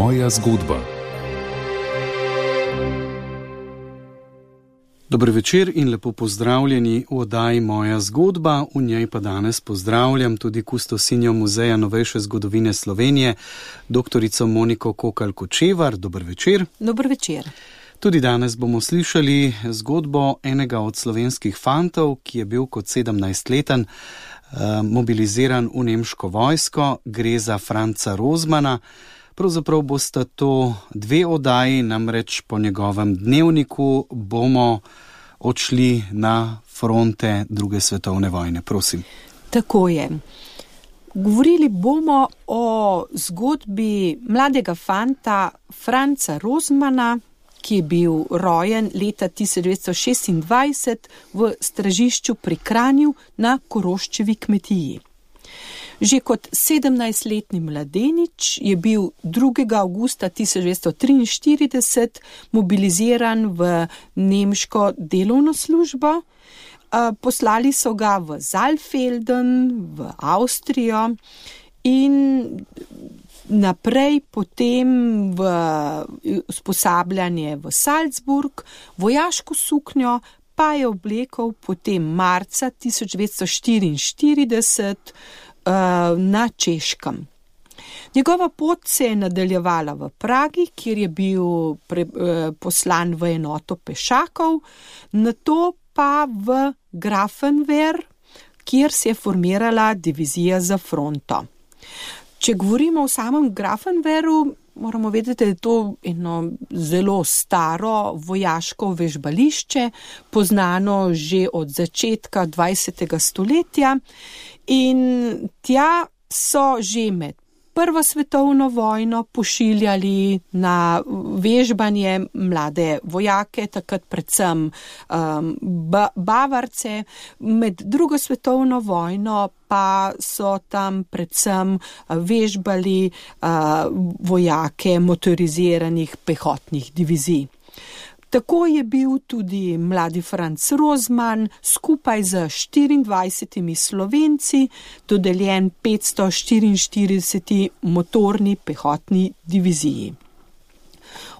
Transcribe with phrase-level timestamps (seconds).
[0.00, 0.80] Moja zgodba.
[5.08, 8.64] Dobro večer in lepo pozdravljeni v oddaji Moja zgodba.
[8.74, 13.34] V njej pa danes pozdravljam tudi kustosinjo Muzeja novejše zgodovine Slovenije,
[13.88, 14.20] dr.
[14.46, 15.96] Moniko Kokal Kočevar.
[15.96, 16.64] Dobro večer.
[16.78, 17.50] Dobro večer.
[18.00, 24.82] Tudi danes bomo slišali zgodbo enega od slovenskih fantov, ki je bil kot 17-leten eh,
[24.82, 26.96] mobiliziran v nemško vojsko.
[27.04, 28.78] Gre za Franca Rozmana.
[29.36, 34.80] Pravzaprav boste to dve oddaji, namreč po njegovem dnevniku bomo
[35.38, 38.62] odšli na fronte druge svetovne vojne.
[38.62, 39.02] Prosim.
[39.50, 40.08] Tako je.
[41.14, 45.50] Govorili bomo o zgodbi mladega fanta
[45.84, 47.18] Franca Rozmana,
[47.60, 50.96] ki je bil rojen leta 1926
[51.32, 55.00] v stražišču pri Kranju na Koroščevi kmetiji.
[55.96, 59.64] Že kot 17-letni mladenič je bil 2.
[59.72, 62.20] augusta 1943
[62.52, 66.20] mobiliziran v nemško delovno službo.
[67.20, 71.16] Poslali so ga v Zalfelden, v Avstrijo
[71.88, 72.14] in
[73.48, 74.88] naprej potem
[75.32, 75.40] v
[76.44, 78.64] usposabljanje v Salzburg,
[78.98, 80.20] vojaško suknjo
[80.56, 84.96] pa je oblekel potem marca 1944 uh,
[86.16, 87.26] na Češkem.
[88.14, 93.76] Njegova pot se je nadaljevala v Pragi, kjer je bil pre, uh, poslan v enoto
[93.76, 94.60] pešakov,
[95.12, 98.00] na to pa v Grafenwer,
[98.64, 101.44] kjer se je formirala divizija za fronto.
[102.38, 109.90] Če govorimo o samem Grafenweru, moramo vedeti, da je to eno zelo staro vojaško vežbališče,
[110.30, 113.18] poznano že od začetka 20.
[113.18, 113.96] stoletja
[114.66, 117.34] in tja so že med
[117.76, 121.02] Prvo svetovno vojno pošiljali na
[121.38, 124.70] vežbanje mlade vojake, takrat predvsem
[125.10, 125.58] um,
[126.14, 127.04] Bavarce,
[127.38, 131.78] med drugo svetovno vojno pa so tam predvsem
[132.08, 133.48] vežbali uh,
[134.20, 137.46] vojake motoriziranih pehotnih divizij.
[138.36, 144.68] Tako je bil tudi mladi Franc Rozman skupaj z 24 slovenci
[145.08, 150.14] dodeljen 544 motorni pehotni diviziji.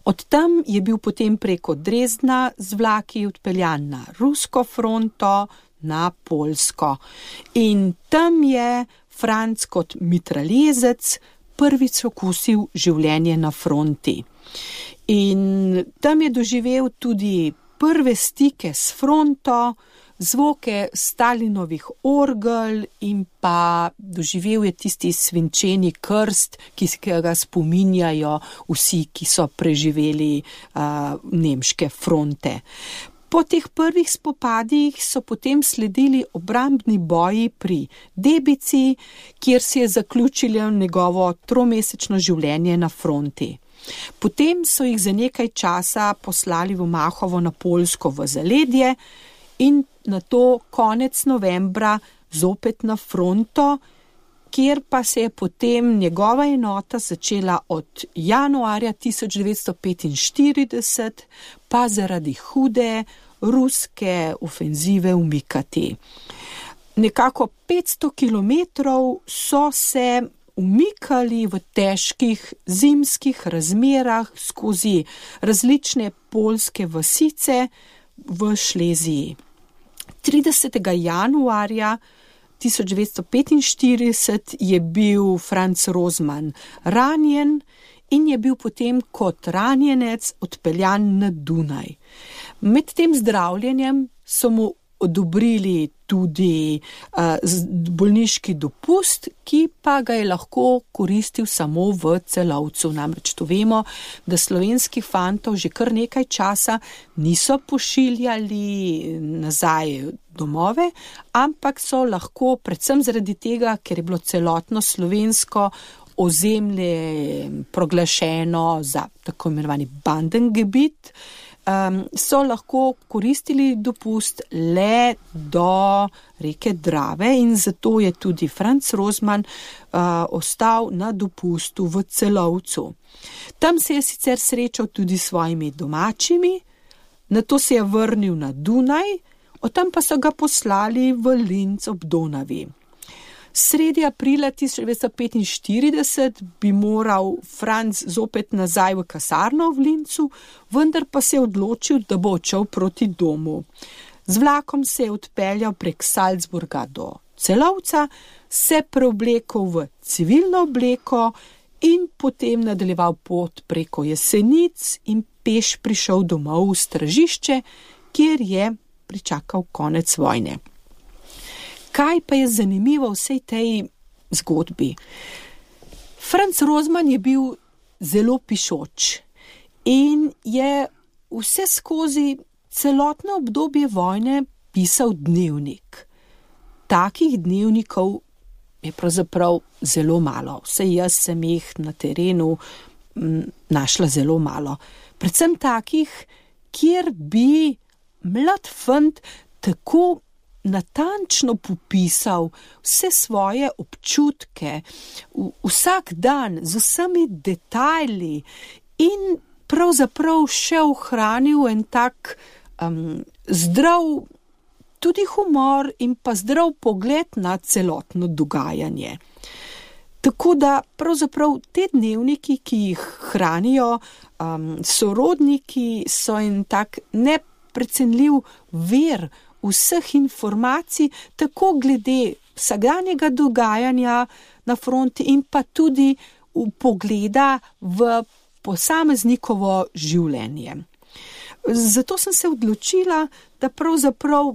[0.05, 5.47] Od tam je bil potem preko Dresdna z vlaki odpeljan na rusko fronto,
[5.81, 6.97] na Polsko.
[7.55, 11.19] In tam je Franc kot mitraljezec
[11.57, 14.25] prvič okusil življenje na fronti.
[15.07, 19.75] In tam je doživel tudi prve stike s fronto,
[20.19, 26.89] zvoke Stalinovih orgel in pa doživel je tisti svinčeni krst, ki
[27.23, 32.61] ga spominjajo vsi, ki so preživeli uh, nemške fronte.
[33.29, 38.97] Po teh prvih spopadih so potem sledili obrambni boji pri Debici,
[39.39, 43.57] kjer se je zaključilo njegovo tromesečno življenje na fronti.
[44.19, 48.95] Potem so jih za nekaj časa poslali v Mahovo na Polsko v zaledje
[49.59, 51.99] in na to konec novembra
[52.31, 53.79] zopet na fronto,
[54.51, 61.11] kjer pa se je potem njegova enota začela od januarja 1945,
[61.69, 63.05] pa zaradi hude
[63.41, 65.97] ruske ofenzive umikati.
[66.97, 68.51] Nekako 500 km
[69.27, 70.23] so se
[70.57, 75.05] umikali v težkih zimskih razmerah skozi
[75.41, 77.69] različne polske vasice
[78.17, 79.37] v Šleziji.
[80.23, 80.93] 30.
[80.93, 81.99] januarja
[82.61, 86.53] 1945 je bil Franz Rozman
[86.85, 87.61] ranjen
[88.11, 91.97] in je bil potem kot ranjenec odpeljan na Dunaj.
[92.61, 96.81] Med tem zdravljenjem so mu odobrili tudi
[97.19, 97.37] uh,
[97.99, 102.93] bolniški dopust, ki pa ga je lahko koristil samo v celovcu.
[102.95, 103.83] Namreč to vemo,
[104.27, 106.79] da slovenskih fantov že kar nekaj časa
[107.17, 110.91] niso pošiljali nazaj domove,
[111.33, 115.71] ampak so lahko predvsem zaradi tega, ker je bilo celotno slovensko
[116.17, 126.09] ozemlje proglašeno za tako imenovani bandengebit, uh, um, so lahko koristili dopust le do
[126.39, 132.95] reke Drave in zato je tudi Franz Rozman uh, ostal na dopustu v celovcu.
[133.59, 136.61] Tam se je sicer srečal tudi s svojimi domačimi,
[137.29, 139.19] na to se je vrnil na Dunaj,
[139.61, 142.67] od tam pa so ga poslali v Linz ob Donavi.
[143.59, 150.27] Sredi aprila 1945 bi moral Franz zopet nazaj v kasarno v Lincu,
[150.71, 153.65] vendar pa se je odločil, da bo odšel proti domu.
[154.27, 158.09] Z vlakom se je odpeljal prek Salzburga do celovca,
[158.49, 161.33] se preoblekel v civilno obleko
[161.81, 167.63] in potem nadaljeval pot preko jesenic in peš prišel domov v stražišče,
[168.13, 168.73] kjer je
[169.07, 170.59] pričakal konec vojne.
[171.97, 173.69] Kaj pa je zanimivo v vsej tej
[174.29, 174.93] zgodbi?
[176.21, 177.55] Franz Rozman je bil
[178.01, 179.23] zelo pišoč
[179.89, 180.85] in je
[181.31, 182.37] vse skozi
[182.69, 186.05] celotno obdobje vojne pisal dnevnik.
[186.87, 188.21] Takih dnevnikov
[188.83, 190.61] je pravzaprav zelo malo.
[190.69, 192.59] Vse jaz sem jih na terenu
[193.17, 194.77] m, našla zelo malo.
[195.19, 196.13] Predvsem takih,
[196.77, 197.73] kjer bi
[198.21, 199.25] mlad fant
[199.65, 200.21] tako
[200.67, 202.51] natančno popisal
[202.83, 204.81] vse svoje občutke,
[205.35, 208.43] v, vsak dan z vsemi detajli
[208.99, 209.37] in
[209.67, 212.37] pravzaprav še ohranil en tak
[212.83, 214.27] um, zdrav,
[215.03, 219.19] tudi humor in pa zdrav pogled na celotno dogajanje.
[220.27, 223.99] Tako da pravzaprav te dnevniki, ki jih hranijo
[224.43, 228.41] um, sorodniki, so en tak neprecenljiv
[228.73, 229.29] ver
[229.69, 234.27] vseh informacij, tako glede vsakdanjega dogajanja
[234.65, 236.17] na fronti in pa tudi
[236.55, 238.23] v pogleda v
[238.63, 240.83] posameznikovo življenje.
[241.67, 243.27] Zato sem se odločila,
[243.61, 244.55] da pravzaprav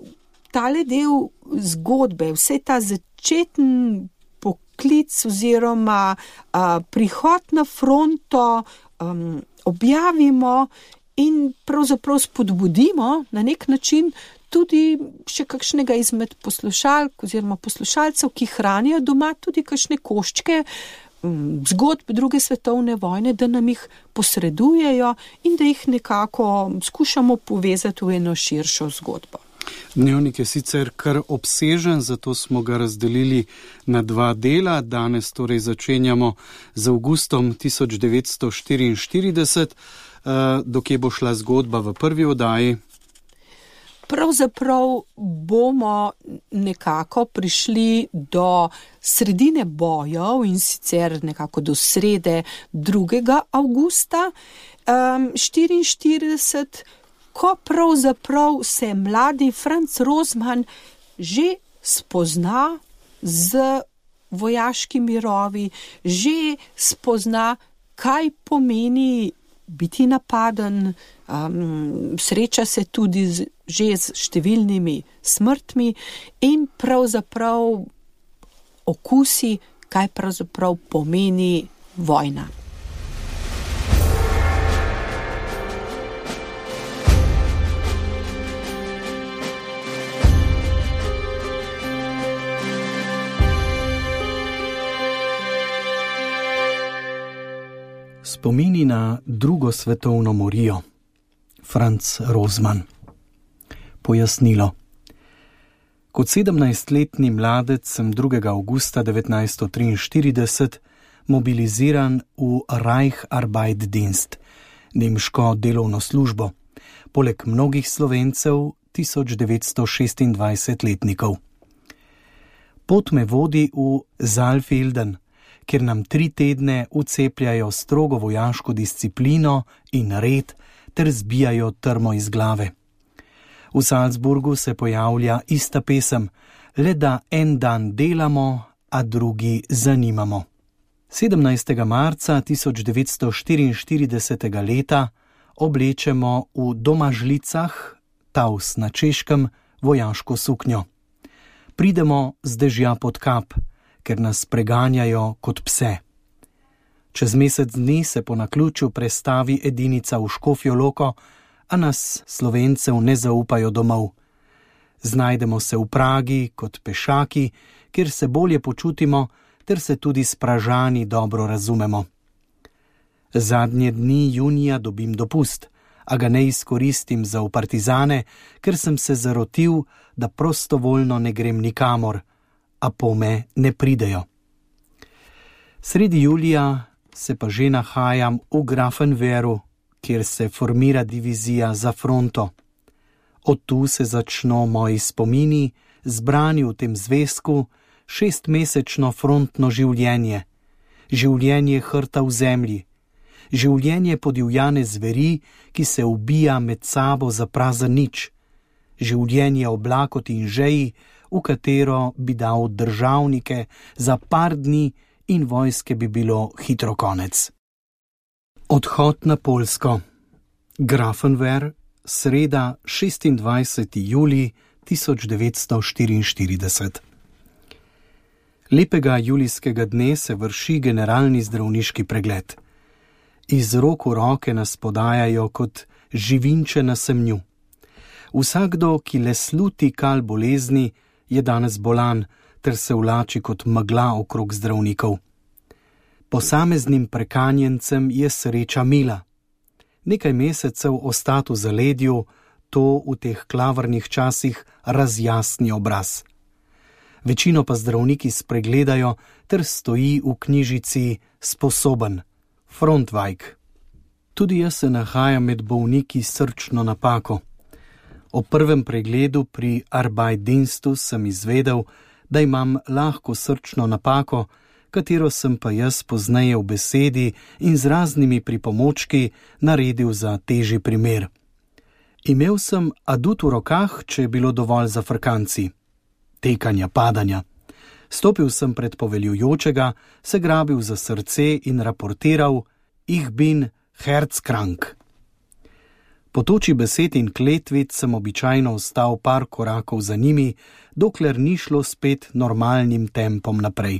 [0.51, 1.29] tale del
[1.71, 4.07] zgodbe, vse ta začetni
[4.41, 8.63] poklic oziroma a, prihod na fronto
[8.99, 10.67] um, objavimo
[11.21, 14.11] in pravzaprav spodbudimo na nek način
[14.51, 14.98] tudi
[15.31, 20.63] še kakšnega izmed poslušalk oziroma poslušalcev, ki hranijo doma tudi kakšne koščke
[21.24, 25.13] um, zgodb druge svetovne vojne, da nam jih posredujejo
[25.48, 26.50] in da jih nekako
[26.83, 29.45] skušamo povezati v eno širšo zgodbo.
[29.95, 33.45] Dnevnik je sicer kar obsežen, zato smo ga razdelili
[33.86, 34.81] na dva dela.
[34.81, 36.36] Danes torej začenjamo
[36.75, 39.68] z avgustom 1944,
[40.25, 40.31] uh,
[40.65, 42.77] dokje bo šla zgodba v prvi oddaji.
[44.11, 45.01] Pravzaprav
[45.47, 46.11] bomo
[46.51, 48.69] nekako prišli do
[48.99, 52.43] sredine bojev in sicer nekako do srede
[52.73, 53.39] 2.
[53.51, 56.83] avgusta um, 1944,
[57.33, 60.63] ko pravzaprav se mladi Franz Rozman
[61.17, 62.79] že spozna
[63.21, 63.81] z
[64.31, 65.69] vojaškimi rovi,
[66.03, 67.55] že spozna,
[67.95, 69.31] kaj pomeni
[69.71, 70.94] biti napaden,
[71.27, 75.94] um, sreča se tudi z, že z številnimi smrtmi
[76.44, 77.85] in pravzaprav
[78.91, 79.56] okusi,
[79.91, 82.60] kaj pravzaprav pomeni vojna.
[98.41, 100.81] Spomini na drugo svetovno morijo.
[101.63, 102.81] Franz Rozman.
[104.01, 104.71] Pojasnilo.
[106.11, 108.47] Kot 17-letni mladec sem 2.
[108.47, 110.77] augusta 1943
[111.27, 114.37] mobiliziran v Reicharbeitdienst,
[114.94, 116.49] nemško delovno službo,
[117.11, 121.35] poleg mnogih slovencev 1926-letnikov.
[122.85, 125.18] Pot me vodi v Zalfelden,
[125.71, 130.54] kjer nam tri tedne ucepljajo strogo vojaško disciplino in red
[130.94, 132.71] ter zbijajo trmo iz glave.
[133.73, 136.30] V Salzburgu se pojavlja ista pesem,
[136.78, 140.44] le da en dan delamo, a drugi zanimamo.
[141.11, 141.85] 17.
[141.85, 144.68] marca 1944.
[144.68, 145.07] leta
[145.56, 147.95] oblečemo v domažlicah,
[148.31, 149.49] taus na češkem,
[149.81, 150.83] vojaško suknjo.
[151.75, 153.54] Pridemo z dežja pod kap
[154.03, 155.97] ker nas preganjajo kot pse.
[157.11, 161.13] Čez mesec dni se po naključju prestavi edinica v Škofijo Loko,
[161.67, 164.09] a nas slovencev ne zaupajo domov.
[165.01, 167.51] Znajdemo se v Pragi kot pešaki,
[167.91, 169.27] kjer se bolje počutimo,
[169.65, 172.05] ter se tudi spražani dobro razumemo.
[173.33, 175.69] Zadnje dni junija dobim dopust,
[176.05, 178.23] a ga ne izkoristim za upartizane,
[178.61, 179.83] ker sem se zarotil,
[180.15, 182.19] da prostovoljno ne grem nikamor
[182.81, 184.23] a pome ne pridejo.
[185.81, 189.59] Sredi julija se pa že nahajam v Grafenveru,
[190.02, 192.50] kjer se formira divizija za fronto.
[193.44, 195.71] Od tu se začno moji spomini,
[196.04, 197.66] zbrani v tem zvezku,
[198.07, 200.44] šestmesečno frontno življenje,
[201.11, 202.80] življenje hrta v zemlji,
[203.52, 208.30] življenje podivjane zveri, ki se ubija med sabo za prazen nič,
[209.00, 210.94] življenje oblakot in žeji,
[211.31, 214.92] v katero bi dal državnike za par dni
[215.28, 217.52] in vojske bi bilo hitro konec.
[218.69, 220.00] Odhod na Polsko.
[220.78, 221.71] Grafenwer,
[222.06, 223.90] sreda 26.
[223.95, 224.52] juli
[224.85, 227.00] 1944.
[228.71, 232.56] Lepega julijskega dne se vrši generalni zdravniški pregled.
[233.47, 237.40] Iz rok v roke nas podajajo kot živinče na semnju.
[238.33, 240.92] Vsakdo, ki le sluti kal bolezni,
[241.31, 242.26] je danes bolan
[242.61, 245.18] ter se vlači kot megla okrog zdravnikov.
[246.30, 249.21] Posameznim prekanjencem je sreča mila.
[250.04, 252.26] Nekaj mesecev ostati v zaledju,
[252.69, 256.23] to v teh klavrnih časih razjasni obraz.
[257.23, 259.16] Večino pa zdravniki spregledajo
[259.47, 262.21] ter stoji v knjižici sposoben,
[262.68, 263.57] frontvajk.
[264.33, 267.40] Tudi jaz se nahajam med bolniki s srčno napako.
[268.31, 271.83] O prvem pregledu pri Arbeidinstu sem izvedel,
[272.30, 274.45] da imam lahko srčno napako,
[274.92, 281.28] katero sem pa jaz pozneje v besedi in z raznimi pripomočki naredil za težji primer.
[282.23, 285.71] Imel sem adut v rokah, če je bilo dovolj za frkanci,
[286.40, 287.44] tekanja, padanja.
[288.09, 292.64] Stopil sem pred poveljujočega, se grabil za srce in raportiral:
[293.07, 293.69] Ich bin
[294.04, 295.00] Herzkrank.
[296.31, 300.54] Po toči besed in kletvic sem običajno ostal par korakov za njimi,
[300.95, 304.00] dokler ni šlo spet normalnim tempom naprej.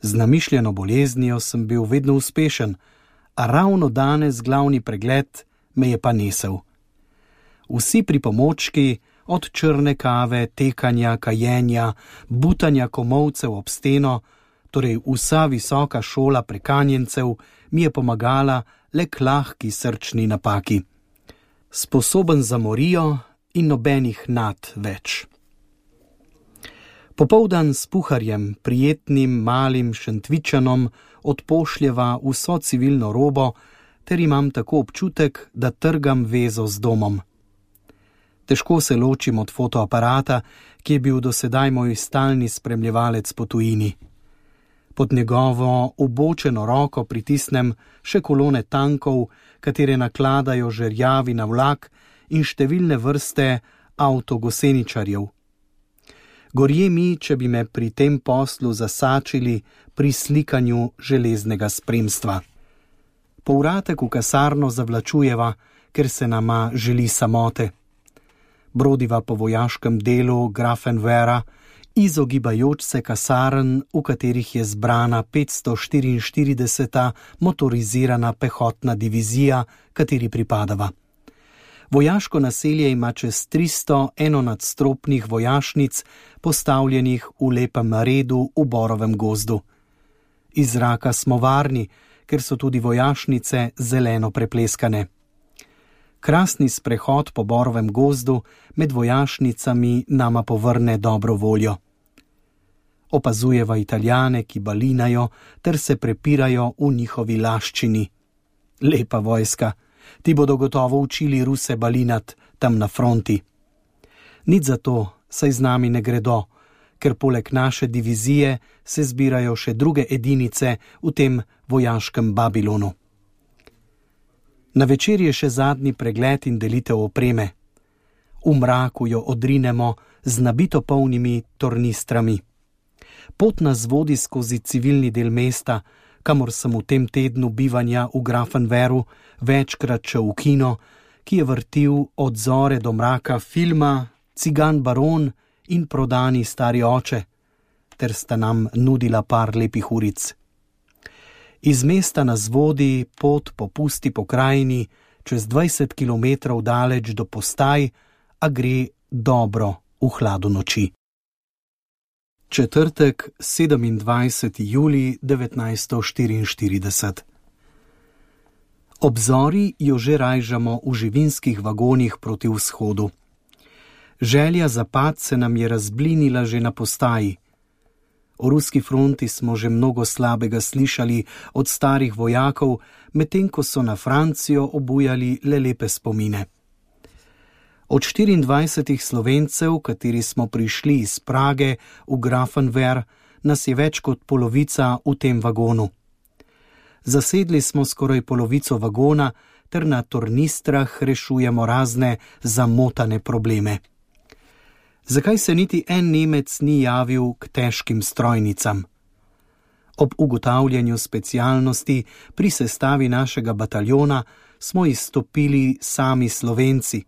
[0.00, 2.74] Z namišljeno boleznijo sem bil vedno uspešen,
[3.34, 5.42] a ravno danes glavni pregled
[5.74, 6.58] me je pa nesel.
[7.68, 11.92] Vsi pripomočki, od črne kave, tekanja, kajenja,
[12.28, 14.20] butanja komovcev ob steno,
[14.70, 17.34] torej vsa visoka šola prekanjencev,
[17.70, 20.82] mi je pomagala le k lahki srčni napaki
[21.70, 23.18] sposoben za morijo
[23.54, 25.26] in nobenih nad več.
[27.16, 30.88] Popoldan s puharjem, prijetnim malim šentvičanom,
[31.22, 33.52] odpošljeva vso civilno robo,
[34.04, 37.20] ter imam tako občutek, da trgam vezo z domom.
[38.46, 40.40] Težko se ločim od fotoaparata,
[40.82, 43.92] ki je bil do sedaj moj stalni spremljevalec po tujini.
[44.98, 47.68] Pod njegovo obočeno roko pritisnem
[48.02, 49.28] še kolone tankov,
[49.62, 51.86] katere nakladajo žerjavi na vlak
[52.34, 53.46] in številne vrste
[53.94, 55.28] avtogoseničarjev.
[56.52, 59.60] Gorje mi, če bi me pri tem poslu zasačili
[59.94, 62.40] pri slikanju železnega spremstva.
[63.46, 65.52] Povratek v kasarno zavlačujeva,
[65.94, 67.68] ker se nama želi samote.
[68.74, 71.38] Brodiva po vojaškem delu Grafenvera,
[71.98, 77.10] izogibajoč se kasarn, v katerih je zbrana 544.
[77.38, 80.90] motorizirana pehotna divizija, kateri pripadava.
[81.90, 86.04] Vojaško naselje ima čez 300 enonadstropnih vojašnic,
[86.40, 89.60] postavljenih v lepem redu v borovem gozdu.
[90.52, 91.88] Iz zraka smo varni,
[92.26, 95.06] ker so tudi vojašnice zeleno prepleskane
[96.20, 98.42] krasni sprehod po borovem gozdu
[98.76, 101.76] med vojašnicami nama povrne dobro voljo.
[103.10, 105.28] Opazujeva italijane, ki balinajo
[105.62, 108.08] ter se prepirajo v njihovi laščini.
[108.82, 109.72] Lepa vojska,
[110.22, 113.42] ti bodo gotovo učili ruse balinat tam na fronti.
[114.46, 116.44] Nič za to, saj z nami ne gredo,
[116.98, 122.92] ker poleg naše divizije se zbirajo še druge edinice v tem vojaškem Babilonu.
[124.74, 127.48] Na večer je še zadnji pregled in delitev opreme.
[128.44, 132.38] V mraku jo odrinemo z nabito polnimi tornistrami.
[133.36, 135.82] Pot nas vodi skozi civilni del mesta,
[136.22, 139.04] kamor sem v tem tednu bivanja v Grafenveru
[139.40, 140.72] večkrat šel v kino,
[141.24, 145.30] ki je vrtil od zore do mraka filma Cigan Baron
[145.68, 147.20] in prodani stari oče,
[147.96, 150.34] ter sta nam nudila par lepih uric.
[151.60, 154.86] Iz mesta nas vodi pot po pusti pokrajini,
[155.24, 157.90] čez 20 km daleč do postaj,
[158.38, 160.97] a gre dobro v hladu noči.
[162.48, 164.54] Četrtek, 27.
[164.58, 167.12] juli 1944.
[169.00, 173.10] Obzori jo že rajžamo v živinskih vagonih proti vzhodu.
[174.20, 177.36] Želja za pad se nam je razblinila že na postaji.
[178.38, 182.78] O ruski fronti smo že mnogo slabega slišali od starih vojakov,
[183.12, 186.57] medtem ko so na Francijo obujali le lepe spomine.
[187.88, 191.76] Od 24 slovencev, kateri smo prišli iz Prage
[192.06, 193.02] v Grafenwer,
[193.42, 195.88] nas je več kot polovica v tem vagonu.
[197.04, 199.32] Zasedli smo skoraj polovico vagona,
[199.68, 203.78] ter na tornistrah rešujemo razne zamotane probleme.
[205.06, 208.84] Zakaj se niti en Nemec ni javil k težkim strojnicam?
[209.96, 212.04] Ob ugotavljanju specialnosti
[212.34, 214.24] pri sestavi našega bataljona
[214.58, 217.04] smo izstopili sami Slovenci.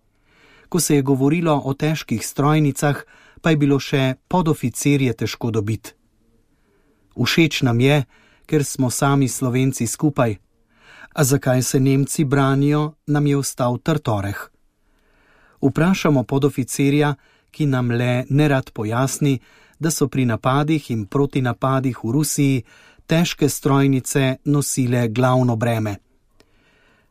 [0.71, 3.03] Ko se je govorilo o težkih strojnicah,
[3.43, 5.93] pa je bilo še podoficirje težko dobiti.
[7.19, 8.05] Všeč nam je,
[8.47, 10.39] ker smo sami Slovenci skupaj.
[11.11, 14.39] A zakaj se Nemci branijo, nam je ostal trtoreh.
[15.61, 17.15] Vprašamo podoficirja,
[17.51, 19.41] ki nam le nerad pojasni,
[19.79, 22.63] da so pri napadih in protinapadih v Rusiji
[23.07, 25.97] težke strojnice nosile glavno breme.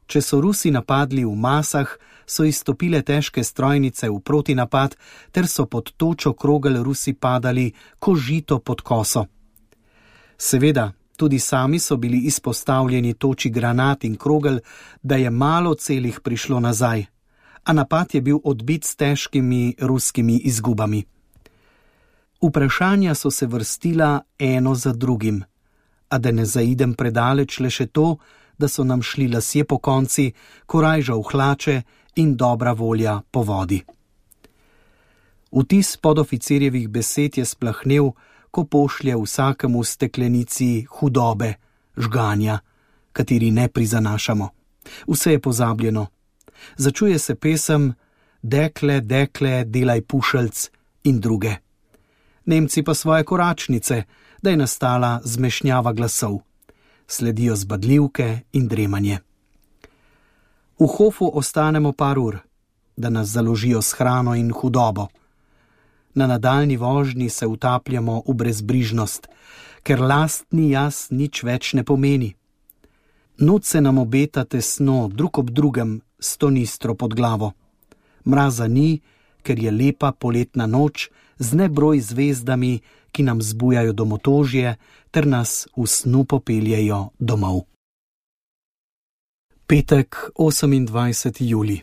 [0.07, 1.89] Če so Rusi napadli v masah,
[2.29, 4.95] so izstopile težke strojnice v protinapad,
[5.31, 9.25] ter so pod točo krogel Rusi padali, ko žito pod koso.
[10.37, 14.59] Seveda, tudi sami so bili izpostavljeni toči granat in krogel,
[15.01, 17.05] da je malo celih prišlo nazaj,
[17.63, 21.03] a napad je bil odbit s težkimi ruskimi izgubami.
[22.41, 25.43] Vprašanja so se vrstila eno za drugim,
[26.09, 28.17] a da ne zaidem predaleč le še to,
[28.59, 30.31] da so nam šli lasje po konci,
[30.65, 31.81] korajža v hlače
[32.19, 33.79] in dobra volja po vodi.
[35.51, 38.11] Vtis podoficirjevih besed je splahnil,
[38.51, 41.53] ko pošlje vsakemu steklenici hudobe,
[41.97, 42.59] žganja,
[43.13, 44.49] kateri ne prizanašamo.
[45.07, 46.07] Vse je pozabljeno.
[46.77, 47.93] Začuje se pesem:
[48.41, 50.69] Dekle, dekle, delaj pušelc
[51.03, 51.55] in druge.
[52.45, 54.03] Nemci pa svoje koračnice,
[54.41, 56.39] da je nastala zmešnjava glasov
[57.11, 59.17] sledijo zbadljivke in dremanje.
[60.79, 62.39] V hofu ostanemo par ur,
[62.97, 65.07] da nas založijo s hrano in hudobo.
[66.13, 69.27] Na nadaljni vožnji se utapljamo v brezbrižnost,
[69.83, 72.35] ker lastni jaz nič več ne pomeni.
[73.37, 77.51] Noč se nam obeta tesno, drug ob drugem, stonistro pod glavo.
[78.25, 79.01] Mraza ni,
[79.43, 82.79] ker je lepa poletna noč z nebroj zvezdami,
[83.11, 84.77] ki nam zbujajo domotožje
[85.11, 87.65] ter nas v snu popeljejo domov.
[89.69, 91.31] Petek 28.
[91.39, 91.81] juli.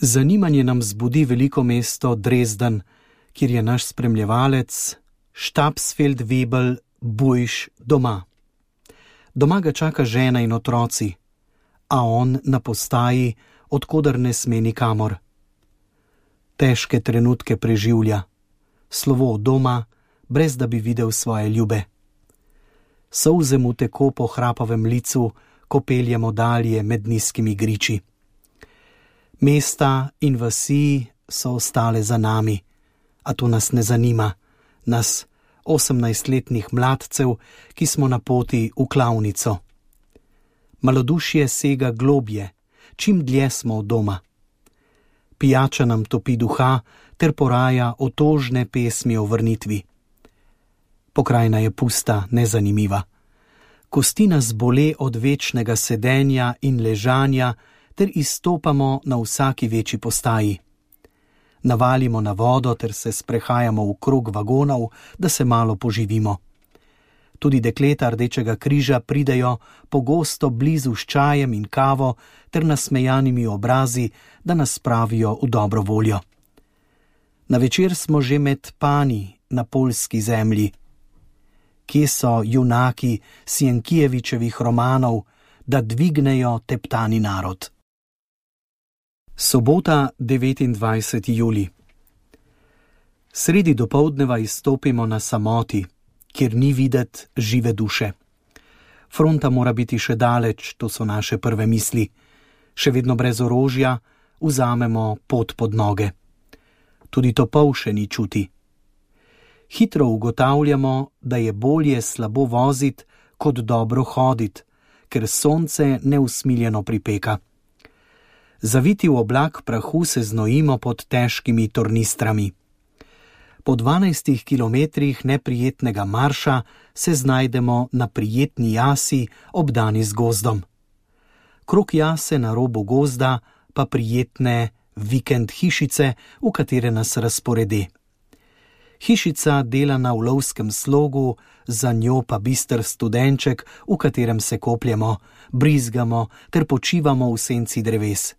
[0.00, 2.82] Zanimanje nam zbudi veliko mesto Dresden,
[3.32, 4.96] kjer je naš spremljevalec
[5.34, 8.22] Stabsfeld Webel Bujš doma.
[9.34, 11.12] Doma ga čaka žena in otroci,
[11.88, 13.34] a on na postaji,
[13.70, 15.16] odkudar ne sme nikamor.
[16.56, 18.22] Težke trenutke preživlja
[18.90, 19.84] slovo doma,
[20.28, 21.82] brez da bi videl svoje ljube.
[23.10, 25.32] Solze mu teko po hrapavem licu,
[25.68, 28.00] ko peljemo dalje med nizkimi griči.
[29.40, 32.58] Mesta in vasi so ostale za nami,
[33.22, 34.32] a to nas ne zanima,
[34.84, 35.26] nas,
[35.64, 37.36] osemnajstletnih mladcev,
[37.74, 39.56] ki smo na poti v klavnico.
[40.80, 42.50] Malodušje sega globje,
[42.96, 44.18] čim dlje smo od doma.
[45.38, 46.80] Pijača nam topi duha,
[47.16, 49.82] ter poraja otožne pesmi o vrnitvi.
[51.12, 53.02] Pokrajina je pusta, nezanimiva.
[53.88, 57.54] Kosti nas bole od večnega sedenja in ležanja,
[57.94, 60.58] ter izstopamo na vsaki večji postaji.
[61.62, 66.36] Navalimo na vodo ter se sprehajamo v krog vagonov, da se malo poživimo.
[67.38, 69.56] Tudi dekleta Rdečega križa pridejo
[69.88, 72.14] pogosto blizu s čajem in kavo
[72.50, 74.10] ter nasmejanimi obrazi,
[74.44, 76.20] da nas spravijo v dobro voljo.
[77.48, 80.72] Na večer smo že med pani na polski zemlji.
[81.88, 85.22] Kje so junaki Sienkijevičevih romanov,
[85.66, 87.70] da dvignejo teptani narod?
[89.36, 91.32] Sobota 29.
[91.32, 91.68] juli.
[93.32, 95.84] Sredi dopoldneva izstopimo na samoti,
[96.32, 98.12] kjer ni videti žive duše.
[99.16, 102.08] Fronta mora biti še daleč, to so naše prve misli.
[102.74, 103.98] Še vedno brez orožja,
[104.40, 106.12] vzamemo pot pod noge
[107.10, 108.44] tudi to pol še ni čuti.
[109.70, 113.04] Hitro ugotavljamo, da je bolje slabo voziti,
[113.36, 114.62] kot dobro hoditi,
[115.08, 117.38] ker sonce neusmiljeno pripeka.
[118.60, 122.52] Zaviti v oblak prahu se znojimo pod težkimi tornistrami.
[123.64, 126.62] Po 12 kilometrih neprijetnega marša
[126.94, 130.62] se znajdemo na prijetni jasi, obdani z gozdom.
[131.64, 133.38] Krok jase na robu gozda
[133.74, 137.86] pa prijetne vikend hišice, v katere nas razporedi.
[139.00, 145.16] Hišica dela na ulovskem slogu, za njo pa bister studenček, v katerem se kopljemo,
[145.52, 148.34] brizgamo ter počivamo v senci dreves.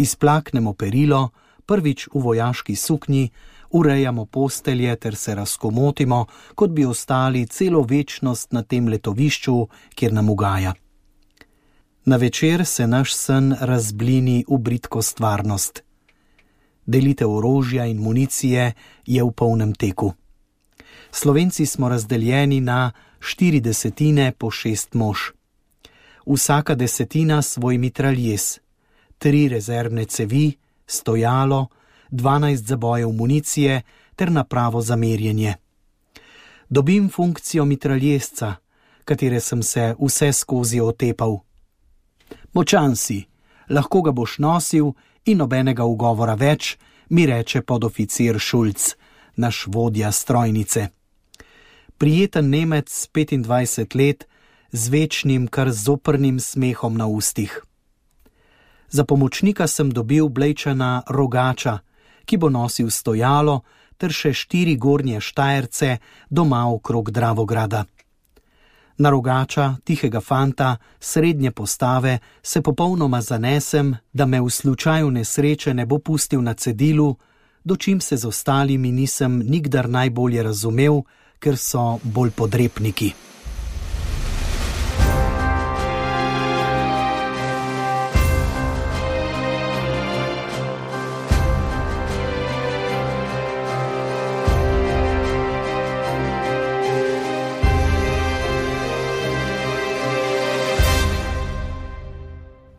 [0.00, 1.28] izplaknemo perilo,
[1.66, 3.30] prvič v vojaški suknji,
[3.70, 10.30] urejamo postelje ter se razkomotimo, kot bi ostali celo večnost na tem letovišču, kjer nam
[10.30, 10.74] ugaja.
[12.04, 15.82] Na večer se naš sen razblini v britko stvarnost.
[16.90, 18.72] Delitev orožja in municije
[19.06, 20.12] je v polnem teku.
[21.10, 25.18] Slovenci smo razdeljeni na štiri desetine po šest mož.
[26.26, 28.58] Vsaka desetina svoj mitraljes,
[29.18, 31.66] tri rezervne cevi, stojalo,
[32.10, 33.82] 12 zabojev municije
[34.16, 35.54] ter napravo za merjenje.
[36.68, 38.54] Dobim funkcijo mitraljesca,
[39.04, 41.38] katere sem se vse skozi otepal.
[42.52, 43.24] Močan si,
[43.68, 44.92] lahko ga boš nosil
[45.24, 46.76] in nobenega ugovora več,
[47.10, 48.94] mi reče podoficir Šulc,
[49.36, 50.88] naš vodja strojnice.
[51.98, 54.26] Prijeten Nemec, 25 let,
[54.72, 57.62] z večnim, kar zoprnim smehom na ustih.
[58.90, 61.78] Za pomočnika sem dobil blečena rogača,
[62.24, 63.60] ki bo nosil stojalo,
[63.98, 65.98] ter še štiri gornje štajerce
[66.30, 67.84] doma okrog Dravograda.
[69.00, 75.86] Na rogača, tihega fanta, srednje postave, se popolnoma zanesem, da me v slučaju nesreče ne
[75.86, 77.16] bo pustil na cedilu,
[77.64, 81.02] dočim se z ostalimi nisem nikdar najbolje razumel,
[81.38, 83.29] ker so bolj podrepniki.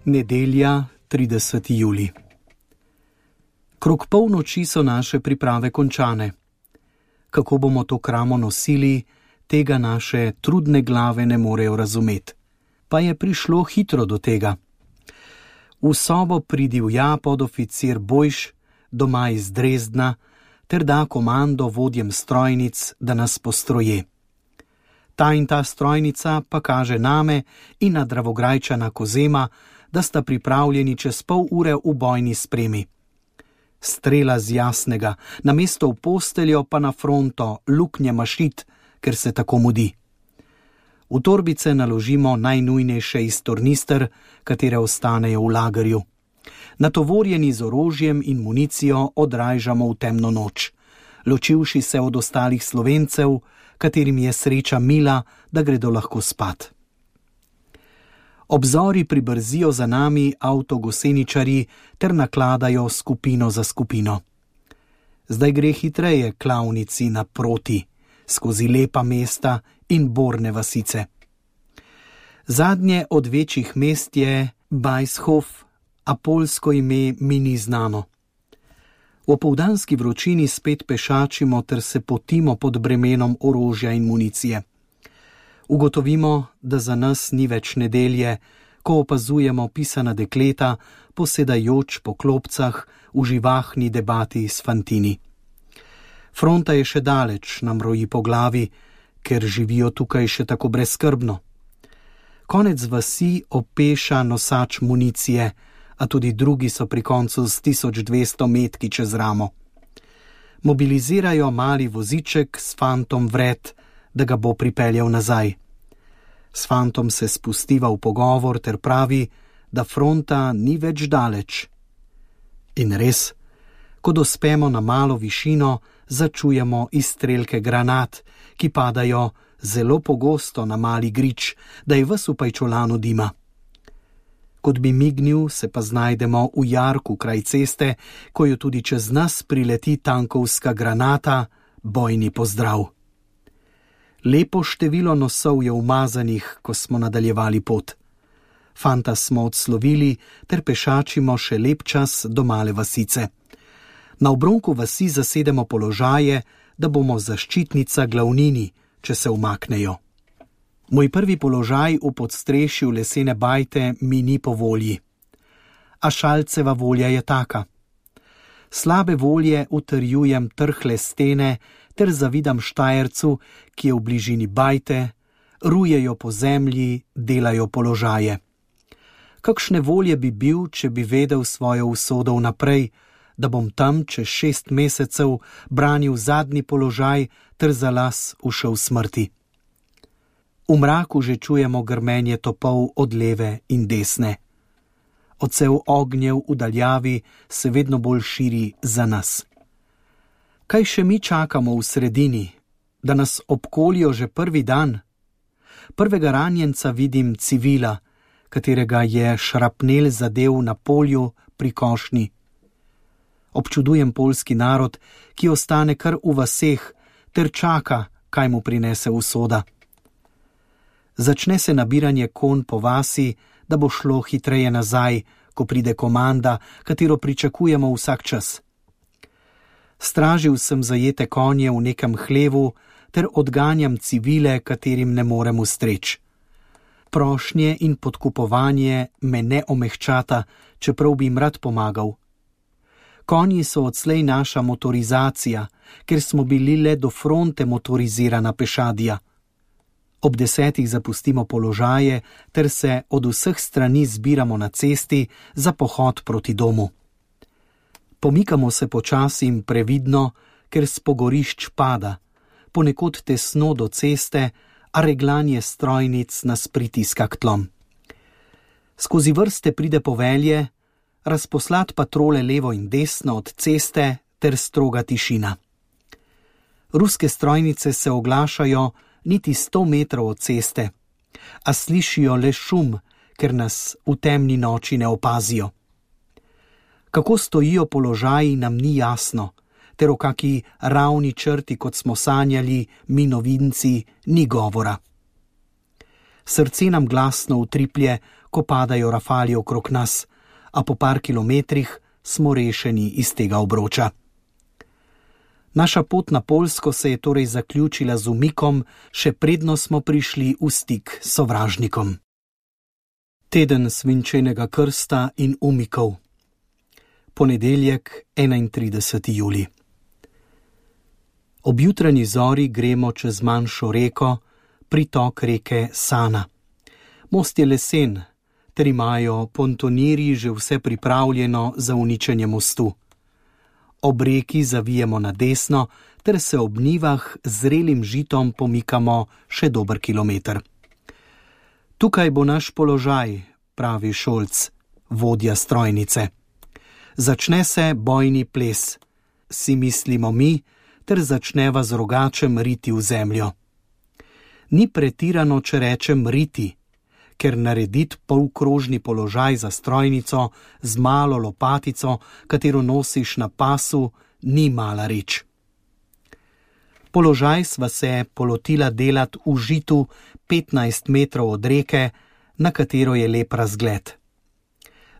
[0.06, 1.74] Nedelja, 30.
[1.74, 2.10] juli.
[3.80, 6.32] Krok polnoči so naše priprave končane.
[7.30, 9.04] Kako bomo to kramo nosili,
[9.48, 12.34] tega naše trudne glave ne morejo razumeti.
[12.90, 14.56] Pa je prišlo hitro do tega.
[15.82, 18.50] V sobo pridivja podoficir Bojš,
[18.92, 20.16] doma iz Drezdna,
[20.68, 24.04] ter da komando vodjem strojnic, da nas postroje.
[25.16, 27.44] Ta in ta strojnica pa kaže name
[27.80, 29.48] in na dravograjčana kozema,
[29.92, 32.86] da sta pripravljeni čez pol ure v bojni spremi.
[33.82, 38.66] Strela z jasnega, na mesto v posteljo pa na fronto, luknje mašit,
[39.00, 39.90] ker se tako mudi.
[41.10, 44.08] V torbice naložimo najnujnejše iz tornister,
[44.44, 46.02] katere ostanejo v lagerju.
[46.80, 50.72] Natovorjeni z orožjem in municijo odražamo v temno noč,
[51.26, 53.40] ločivši se od ostalih slovencev,
[53.78, 56.72] katerim je sreča mila, da gredo lahko spat.
[58.52, 61.66] Obzori pribrzijo za nami avtogoseničari
[61.98, 64.20] ter nakladajo skupino za skupino.
[65.28, 67.86] Zdaj gre hitreje klavnici naproti,
[68.28, 69.60] skozi lepa mesta
[69.90, 71.06] in borne vasice.
[72.48, 75.48] Zadnje od večjih mest je Bajshof,
[76.04, 78.04] a polsko ime mi ni znano.
[79.28, 84.62] V opoldanski vročini spet pešačimo ter se potimo pod bremenom orožja in municije
[85.72, 88.38] ugotovimo, da za nas ni več nedelje,
[88.84, 90.76] ko opazujemo pisana dekleta,
[91.16, 92.76] posedajoč po klopcah
[93.14, 95.16] v živahni debati s fantini.
[96.36, 98.66] Fronta je še daleč, nam roji po glavi,
[99.24, 101.40] ker živijo tukaj še tako brezkrbno.
[102.52, 105.52] Konec vasi opeša nosač municije,
[105.98, 109.54] a tudi drugi so pri koncu s 1200 metki čez ramo.
[110.68, 113.72] Mobilizirajo mali voziček s fantom vred,
[114.14, 115.61] da ga bo pripeljal nazaj.
[116.54, 119.30] S fantom se spustiva v pogovor ter pravi,
[119.72, 121.68] da fronta ni več daleč.
[122.76, 123.32] In res,
[124.02, 128.24] ko dospemo na malo višino, začujemo izstrelke granat,
[128.58, 133.32] ki padajo zelo pogosto na mali grič, da je vse v pajčolanu dima.
[134.62, 137.96] Kot bi mignil, se pa znajdemo v jarku kraj ceste,
[138.34, 141.46] ko jo tudi čez nas prileti tankovska granata,
[141.82, 143.01] bojni pozdrav.
[144.24, 147.92] Lepo število nosov je umazanih, ko smo nadaljevali pot.
[148.78, 150.16] Fanta smo odslovili
[150.48, 153.28] ter pešačimo še lep čas do male vasice.
[154.20, 156.42] Na obronku vasi zasedemo položaje,
[156.78, 159.96] da bomo zaščitnica glavnini, če se umaknejo.
[160.92, 165.00] Moj prvi položaj v podstrešju lesene bajte mi ni po volji.
[166.02, 167.64] A šalceva volja je taka.
[168.70, 171.58] Slabe volje utrjujem trhle stene,
[171.96, 173.40] ter zavidam Štajercu,
[173.76, 175.10] ki je v bližini bajte,
[175.62, 178.40] rujejo po zemlji, delajo položaje.
[179.42, 182.92] Kakšne volje bi bil, če bi vedel svojo usodo vnaprej,
[183.38, 187.28] da bom tam čez šest mesecev branil zadnji položaj
[187.58, 189.30] ter za las ušel smrti.
[190.68, 194.38] V mraku že čujemo grmenje topov od leve in desne.
[195.40, 199.51] Ocev ognjev v daljavi se vedno bolj širi za nas.
[200.72, 202.46] Kaj še mi čakamo v sredini,
[203.04, 205.00] da nas obkolijo že prvi dan?
[205.96, 207.98] Prvega ranjenca vidim civila,
[208.50, 212.32] katerega je šrapnel zadev na polju pri košnji.
[213.52, 214.96] Občudujem polski narod,
[215.36, 216.88] ki ostane kar v vaseh
[217.36, 219.64] ter čaka, kaj mu prinese usoda.
[221.18, 223.36] Začne se nabiranje kon po vasi,
[223.68, 225.22] da bo šlo hitreje nazaj,
[225.54, 228.62] ko pride komanda, katero pričakujemo vsak čas.
[230.02, 232.74] Stražil sem zajete konje v nekem hlevu
[233.12, 236.18] ter odganjam civile, katerim ne morem ustreč.
[237.10, 240.44] Prošnje in podkupovanje me ne omehčata,
[240.80, 242.16] čeprav bi jim rad pomagal.
[243.26, 245.68] Konji so odslej naša motorizacija,
[246.06, 249.18] ker smo bili le do fronte motorizirana pešadija.
[250.22, 256.54] Ob desetih zapustimo položaje ter se od vseh strani zbiramo na cesti za pohod proti
[256.54, 256.90] domu.
[258.22, 260.32] Pomikamo se počasi in previdno,
[260.70, 262.20] ker spogorišč pada,
[262.72, 264.52] ponekod tesno do ceste,
[264.92, 267.66] a reglanje strojnic nas pritiska k tlom.
[268.98, 270.68] Skozi vrste pride povelje,
[271.26, 275.56] razposlat patrole levo in desno od ceste ter stroga tišina.
[276.94, 278.92] Ruske strojnice se oglašajo
[279.24, 280.90] niti sto metrov od ceste,
[281.64, 283.00] a slišijo le šum,
[283.34, 285.72] ker nas v temni noči ne opazijo.
[287.12, 289.50] Kako stojijo položaji, nam ni jasno,
[289.96, 294.98] ter o kaki ravni črti, kot smo sanjali, mi novinci, ni govora.
[296.46, 298.18] Srce nam glasno utriplje,
[298.50, 300.28] ko padajo rafali okrog nas,
[300.72, 304.10] a po par kilometrih smo rešeni iz tega obroča.
[305.74, 310.70] Naša pot na Polsko se je torej zaključila z umikom, še predno smo prišli v
[310.70, 312.18] stik s sovražnikom.
[313.50, 316.16] Teden svinčenega krsta in umikov.
[317.34, 319.32] Ponedeljek, 31.
[319.34, 319.66] juli.
[321.64, 324.38] Ob jutranji zori gremo čez manjšo reko,
[324.90, 326.46] pritok reke Sana.
[327.30, 328.22] Most je lesen,
[328.74, 332.94] ter imajo pontoniri že vse pripravljeno za uničenje mostu.
[334.02, 335.88] Ob reki zavijemo na desno,
[336.24, 340.60] ter se ob nivah zrelim žitom pomikamo še dober kilometr.
[341.98, 343.42] Tukaj bo naš položaj,
[343.76, 344.72] pravi Šolc,
[345.10, 346.41] vodja strojnice.
[347.18, 348.98] Začne se bojni ples,
[349.50, 350.62] si mislimo mi,
[351.06, 353.52] ter začneva z rogačem riti v zemljo.
[354.72, 356.70] Ni pretirano, če rečem riti,
[357.36, 360.50] ker narediti polkrožni položaj za strojnico
[360.82, 365.44] z malo lopatico, katero nosiš na pasu, ni mala reč.
[367.12, 370.08] Položaj sva se polotila delati v žitu
[370.48, 372.10] 15 metrov od reke,
[372.58, 374.21] na katero je lep razgled.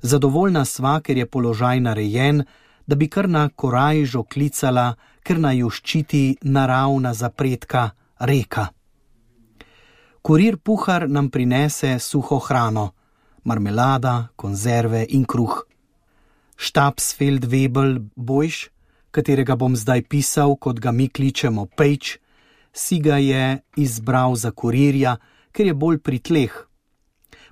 [0.02, 2.44] Zadovoljna sva, ker je položaj narejen,
[2.88, 8.68] da bi kar na korajžo klicala, ker naj jo ščiti naravna zapredka reka.
[10.22, 12.92] Kurir puhar nam prinese suho hrano,
[13.44, 15.64] marmelada, konzerve in kruh.
[16.58, 18.70] Štabsfeld Webel Bojš,
[19.12, 22.18] katerega bom zdaj pisal, kot ga mi kličemo Pejč,
[22.74, 25.18] si ga je izbral za kurirja,
[25.52, 26.54] ker je bolj pri tleh.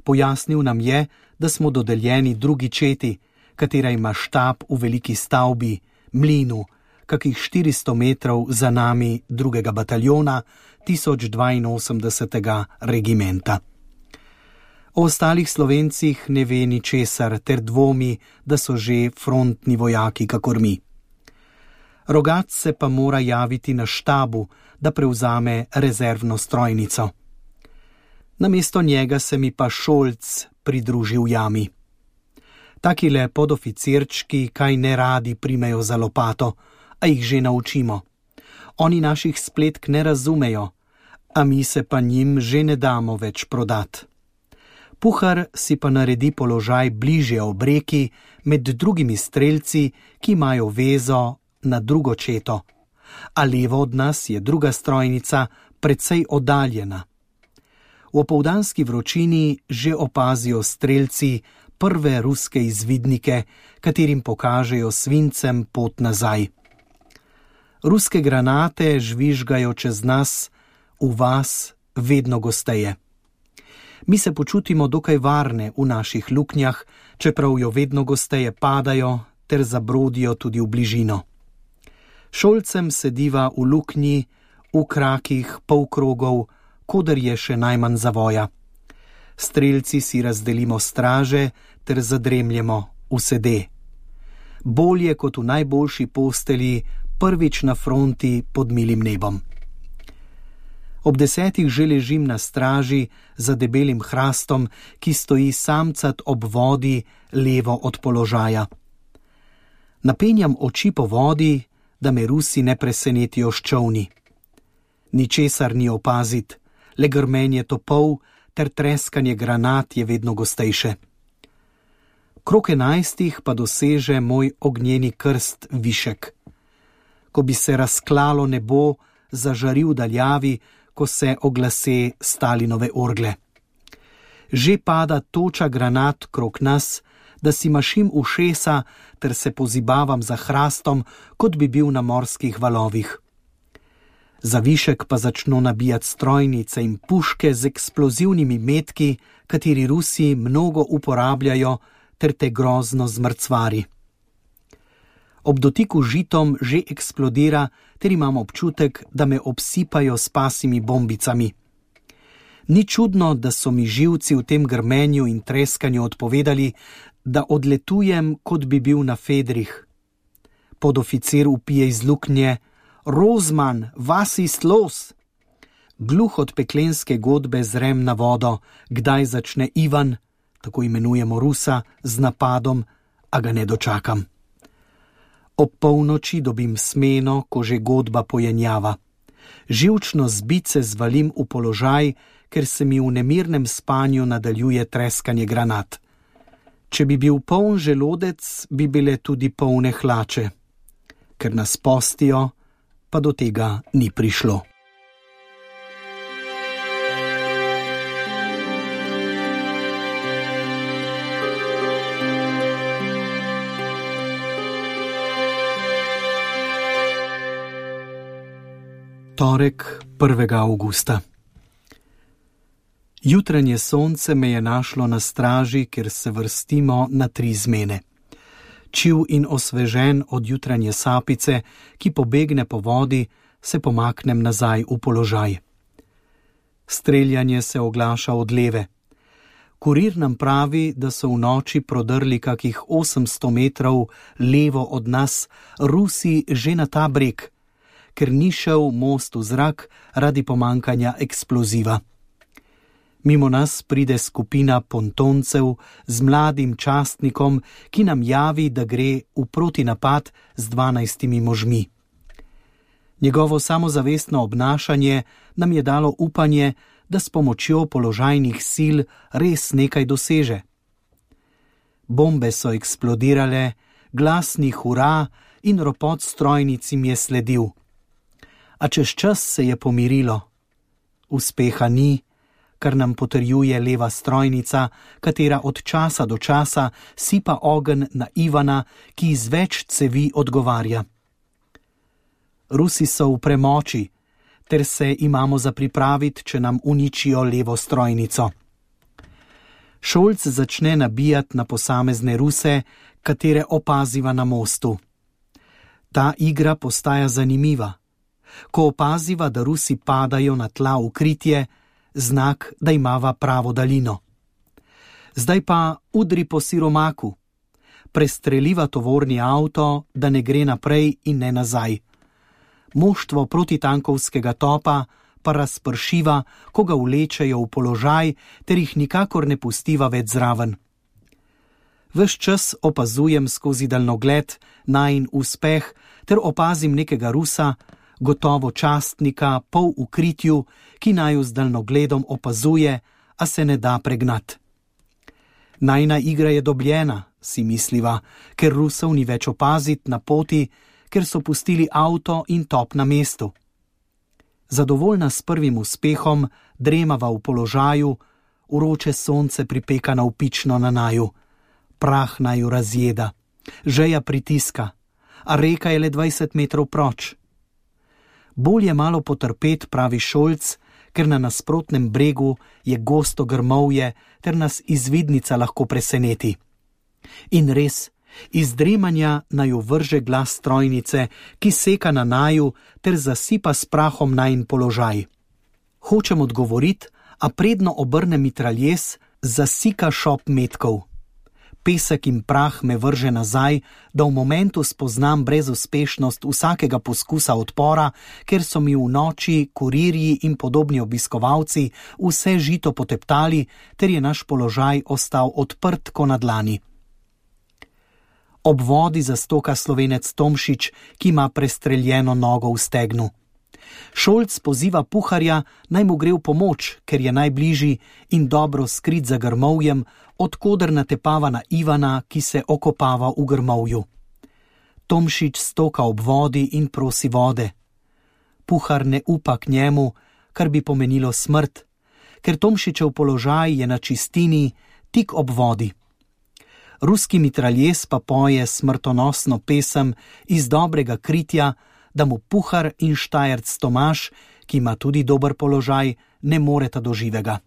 [0.04, 1.08] Pojasnil nam je,
[1.40, 3.18] da smo dodeljeni drugi četi,
[3.56, 5.80] katera ima štab v veliki stavbi,
[6.12, 6.66] mlinu,
[7.06, 10.42] kakih 400 metrov za nami drugega bataljona
[10.88, 12.66] 1082.
[12.80, 13.60] regimenta.
[14.94, 20.60] O ostalih slovencih ne ve ni česar, ter dvomi, da so že frontni vojaki, kakor
[20.60, 20.80] mi.
[22.08, 24.48] Rogac se pa mora javiti na štabu,
[24.80, 27.10] da prevzame rezervno strojnico.
[28.38, 31.70] Namesto njega se mi pa šolc pridružil jami.
[32.82, 36.54] Taki le podoficirčki, kaj ne radi primejo za lopato,
[37.00, 38.02] a jih že naučimo.
[38.78, 40.70] Oni naših spletk ne razumejo,
[41.36, 44.06] a mi se pa njim že ne damo več prodati.
[45.00, 48.10] Puhar si pa naredi položaj bližje ob reki
[48.44, 52.62] med drugimi strelci, ki imajo vezo na drugo četo,
[53.34, 55.48] a levo od nas je druga strojnica,
[55.80, 57.09] precej oddaljena.
[58.14, 61.42] V opoldanski vročini že opazijo strelci
[61.78, 63.44] prve ruske izvidnike,
[63.82, 66.50] katerim pokažejo svincem pot nazaj
[67.84, 70.52] ruske granate žvižgajo čez nas,
[71.00, 72.96] v vas vedno gosteje.
[74.08, 76.84] Mi se počutimo dokaj varne v naših luknjah,
[77.18, 81.22] čeprav jo vedno gosteje padajo ter zabrodijo tudi v bližino.
[82.32, 84.26] Šolcem sediva v luknji,
[84.74, 86.48] v krakih polkrogov,
[86.90, 88.48] kodar je še najmanj zavoja.
[89.38, 91.50] Strelci si razdelimo straže
[91.86, 92.80] ter zadremljemo
[93.12, 93.60] v sede.
[94.66, 96.74] Bolje kot v najboljši posteli,
[97.20, 99.40] prvič na fronti pod milim nebom.
[101.04, 104.68] Ob desetih že ležim na straži za debelim hrastom,
[105.00, 108.68] ki stoji samcat ob vodi, levo od položaja.
[110.04, 111.64] Napenjam oči po vodi,
[112.00, 114.10] da me Rusi ne presenetijo s čovni.
[115.12, 116.56] Ničesar ni opaziti,
[117.00, 118.20] le grmenje topov
[118.54, 120.94] ter treskanje granat je vedno gostejše.
[122.44, 126.34] Krok enajstih pa doseže moj ognjeni krst višek.
[127.32, 128.96] Ko bi se razklalo nebo,
[129.32, 130.60] zažaril daljavi,
[130.94, 133.34] ko se oglase Stalinove orgle.
[134.52, 137.02] Že pada toča granat krok nas,
[137.42, 138.84] da si mašim ušesa
[139.20, 141.06] ter se pozibavam za hrastom,
[141.38, 143.20] kot bi bil na morskih valovih.
[144.42, 151.78] Za višek pa začno nabijati strojnice in puške z eksplozivnimi metki, kateri Rusi mnogo uporabljajo,
[152.18, 153.84] ter te grozno zmrcvari.
[155.44, 157.68] Ob dotiku žitom že eksplodira,
[158.00, 161.52] ter imam občutek, da me obsipajo s pasimi bombicami.
[162.68, 166.74] Ni čudno, da so mi živci v tem grmenju in treskanju odpovedali,
[167.26, 169.88] da odletujem, kot bi bil na Fedrih.
[170.80, 172.58] Podoficir upije iz luknje:
[173.10, 175.14] Rozman, vasi slos!
[175.98, 178.58] Gluh od peklenske godbe zrem na vodo,
[178.90, 180.16] kdaj začne Ivan,
[180.62, 182.86] tako imenujemo Rusa, z napadom,
[183.32, 184.26] a ga ne dočakam.
[185.58, 188.94] Ob polnoči dobim smeno, ko že godba pojenjava.
[189.70, 192.14] Živčno zbit se zvalim v položaj,
[192.50, 195.98] ker se mi v nemirnem spanju nadaljuje treskanje granat.
[196.90, 200.50] Če bi bil poln želodec, bi bile tudi polne hlače.
[201.38, 202.50] Ker nas postijo,
[203.10, 204.62] pa do tega ni prišlo.
[219.36, 220.54] Torek 1.
[220.54, 221.22] augusta.
[223.22, 228.09] Jutranje sonce me je našlo na straži, kjer se vrstimo na tri zmene.
[228.92, 231.62] Čiv in osvežen od jutranje sapice,
[231.98, 233.28] ki pobegne po vodi,
[233.62, 235.58] se pomaknem nazaj v položaj.
[236.88, 238.88] Streljanje se oglaša od leve.
[239.80, 244.08] Kurir nam pravi, da so v noči prodrli kakih 800 metrov
[244.40, 245.48] levo od nas
[245.80, 247.42] Rusi že na ta breg,
[248.14, 252.00] ker ni šel most v zrak zaradi pomankanja eksploziva.
[253.24, 255.76] Mimo nas pride skupina pontoncev
[256.08, 261.86] z mladim častnikom, ki nam javi, da gre v protinapad z dvanajstimi možmi.
[263.22, 265.24] Njegovo samozavestno obnašanje
[265.56, 266.74] nam je dalo upanje,
[267.10, 268.98] da s pomočjo položajnih sil
[269.32, 270.62] res nekaj doseže.
[272.08, 273.72] Bombe so eksplodirale,
[274.12, 275.28] glasni hura
[275.64, 277.66] in ropot strojnic jim je sledil.
[278.78, 280.42] A čez čas se je pomirilo.
[281.30, 282.22] Uspeha ni
[282.80, 284.88] kar nam potrjuje leva strojnica,
[285.20, 288.84] katera od časa do časa sipa ogen na Ivana,
[289.16, 291.04] ki iz več cevi odgovarja.
[292.70, 294.10] Rusi so v premoči,
[294.70, 298.50] ter se imamo za pripraviti, če nam uničijo levo strojnico.
[300.02, 302.82] Šolc začne nabijati na posamezne ruse,
[303.24, 304.98] katere opaziva na mostu.
[306.12, 307.94] Ta igra postaja zanimiva.
[308.72, 311.66] Ko opaziva, da Rusi padajo na tla v kritje,
[312.20, 314.20] znak, da imava pravo daljino.
[315.36, 317.36] Zdaj pa udri po siromaku,
[318.12, 321.98] prestreliva tovorni avto, da ne gre naprej in ne nazaj.
[322.94, 325.06] Moštvo protitankovskega topa
[325.42, 328.34] pa razpršiva, ko ga vlečejo v položaj,
[328.66, 330.76] ter jih nikakor ne pustiva več zraven.
[332.14, 335.86] Ves čas opazujem skozi daljnogled najn uspeh,
[336.26, 337.76] ter opazim nekega rusa,
[338.20, 340.66] gotovo častnika, pol v kritju,
[341.00, 343.00] ki naj z daljnogledom opazuje,
[343.38, 344.60] a se ne da pregnat.
[345.80, 348.20] Najna igra je dobljena, si misliva,
[348.56, 350.68] ker Rusov ni več opaziti na poti,
[351.10, 353.52] ker so pustili avto in top na mestu.
[354.70, 356.48] Zadovoljna s prvim uspehom,
[356.78, 358.18] dremava v položaju,
[358.68, 361.30] uroče sonce pripeka na upično na naju,
[362.00, 363.32] prah naju razjeda,
[363.86, 364.90] žeja pritiska,
[365.44, 367.39] a reka je le 20 metrov proč
[368.60, 370.78] bolje malo potrpeti, pravi Šolc,
[371.14, 376.56] ker na nasprotnem bregu je gosto grmovje, ter nas izvidnica lahko preseneti.
[377.52, 378.10] In res,
[378.52, 381.28] iz dremanja naj vrže glas strojnice,
[381.60, 385.26] ki seka na naju ter zasipa s prahom najn položaj.
[386.00, 387.08] Hočem odgovoriti,
[387.40, 391.09] a predno obrne mitraljes, zasika šop metkov.
[391.84, 393.80] Pesek in prah me vrže nazaj,
[394.14, 398.12] da v momentu spoznam brezuspešnost vsakega poskusa odpora,
[398.46, 403.66] ker so mi v noči kurirji in podobni obiskovalci vse žito poteptali,
[403.98, 406.80] ter je naš položaj ostal odprt kot na dlani.
[408.64, 413.39] Ob vodi zastoka slovenec Tomšič, ki ima prestreljeno nogo v stegnu.
[414.14, 418.00] Šolc poziva puharja naj mu gre v pomoč, ker je najbližji
[418.30, 420.06] in dobro skrit za grmovjem,
[420.38, 424.04] odkudar natepava na Ivana, ki se okopava v grmovju.
[425.08, 427.72] Tomšič stoka ob vodi in prosi vode.
[428.66, 430.14] Puhar ne upa k njemu,
[430.54, 431.86] kar bi pomenilo smrt,
[432.42, 434.72] ker Tomšičev položaj je na čistini,
[435.12, 435.92] tik ob vodi.
[437.02, 440.14] Ruski mitraljes pa poje smrtonosno pesem
[440.46, 441.74] iz dobrega kritja,
[442.14, 444.32] da mu puhar in štajerc Tomaš,
[444.66, 447.60] ki ima tudi dober položaj, ne moreta do živega.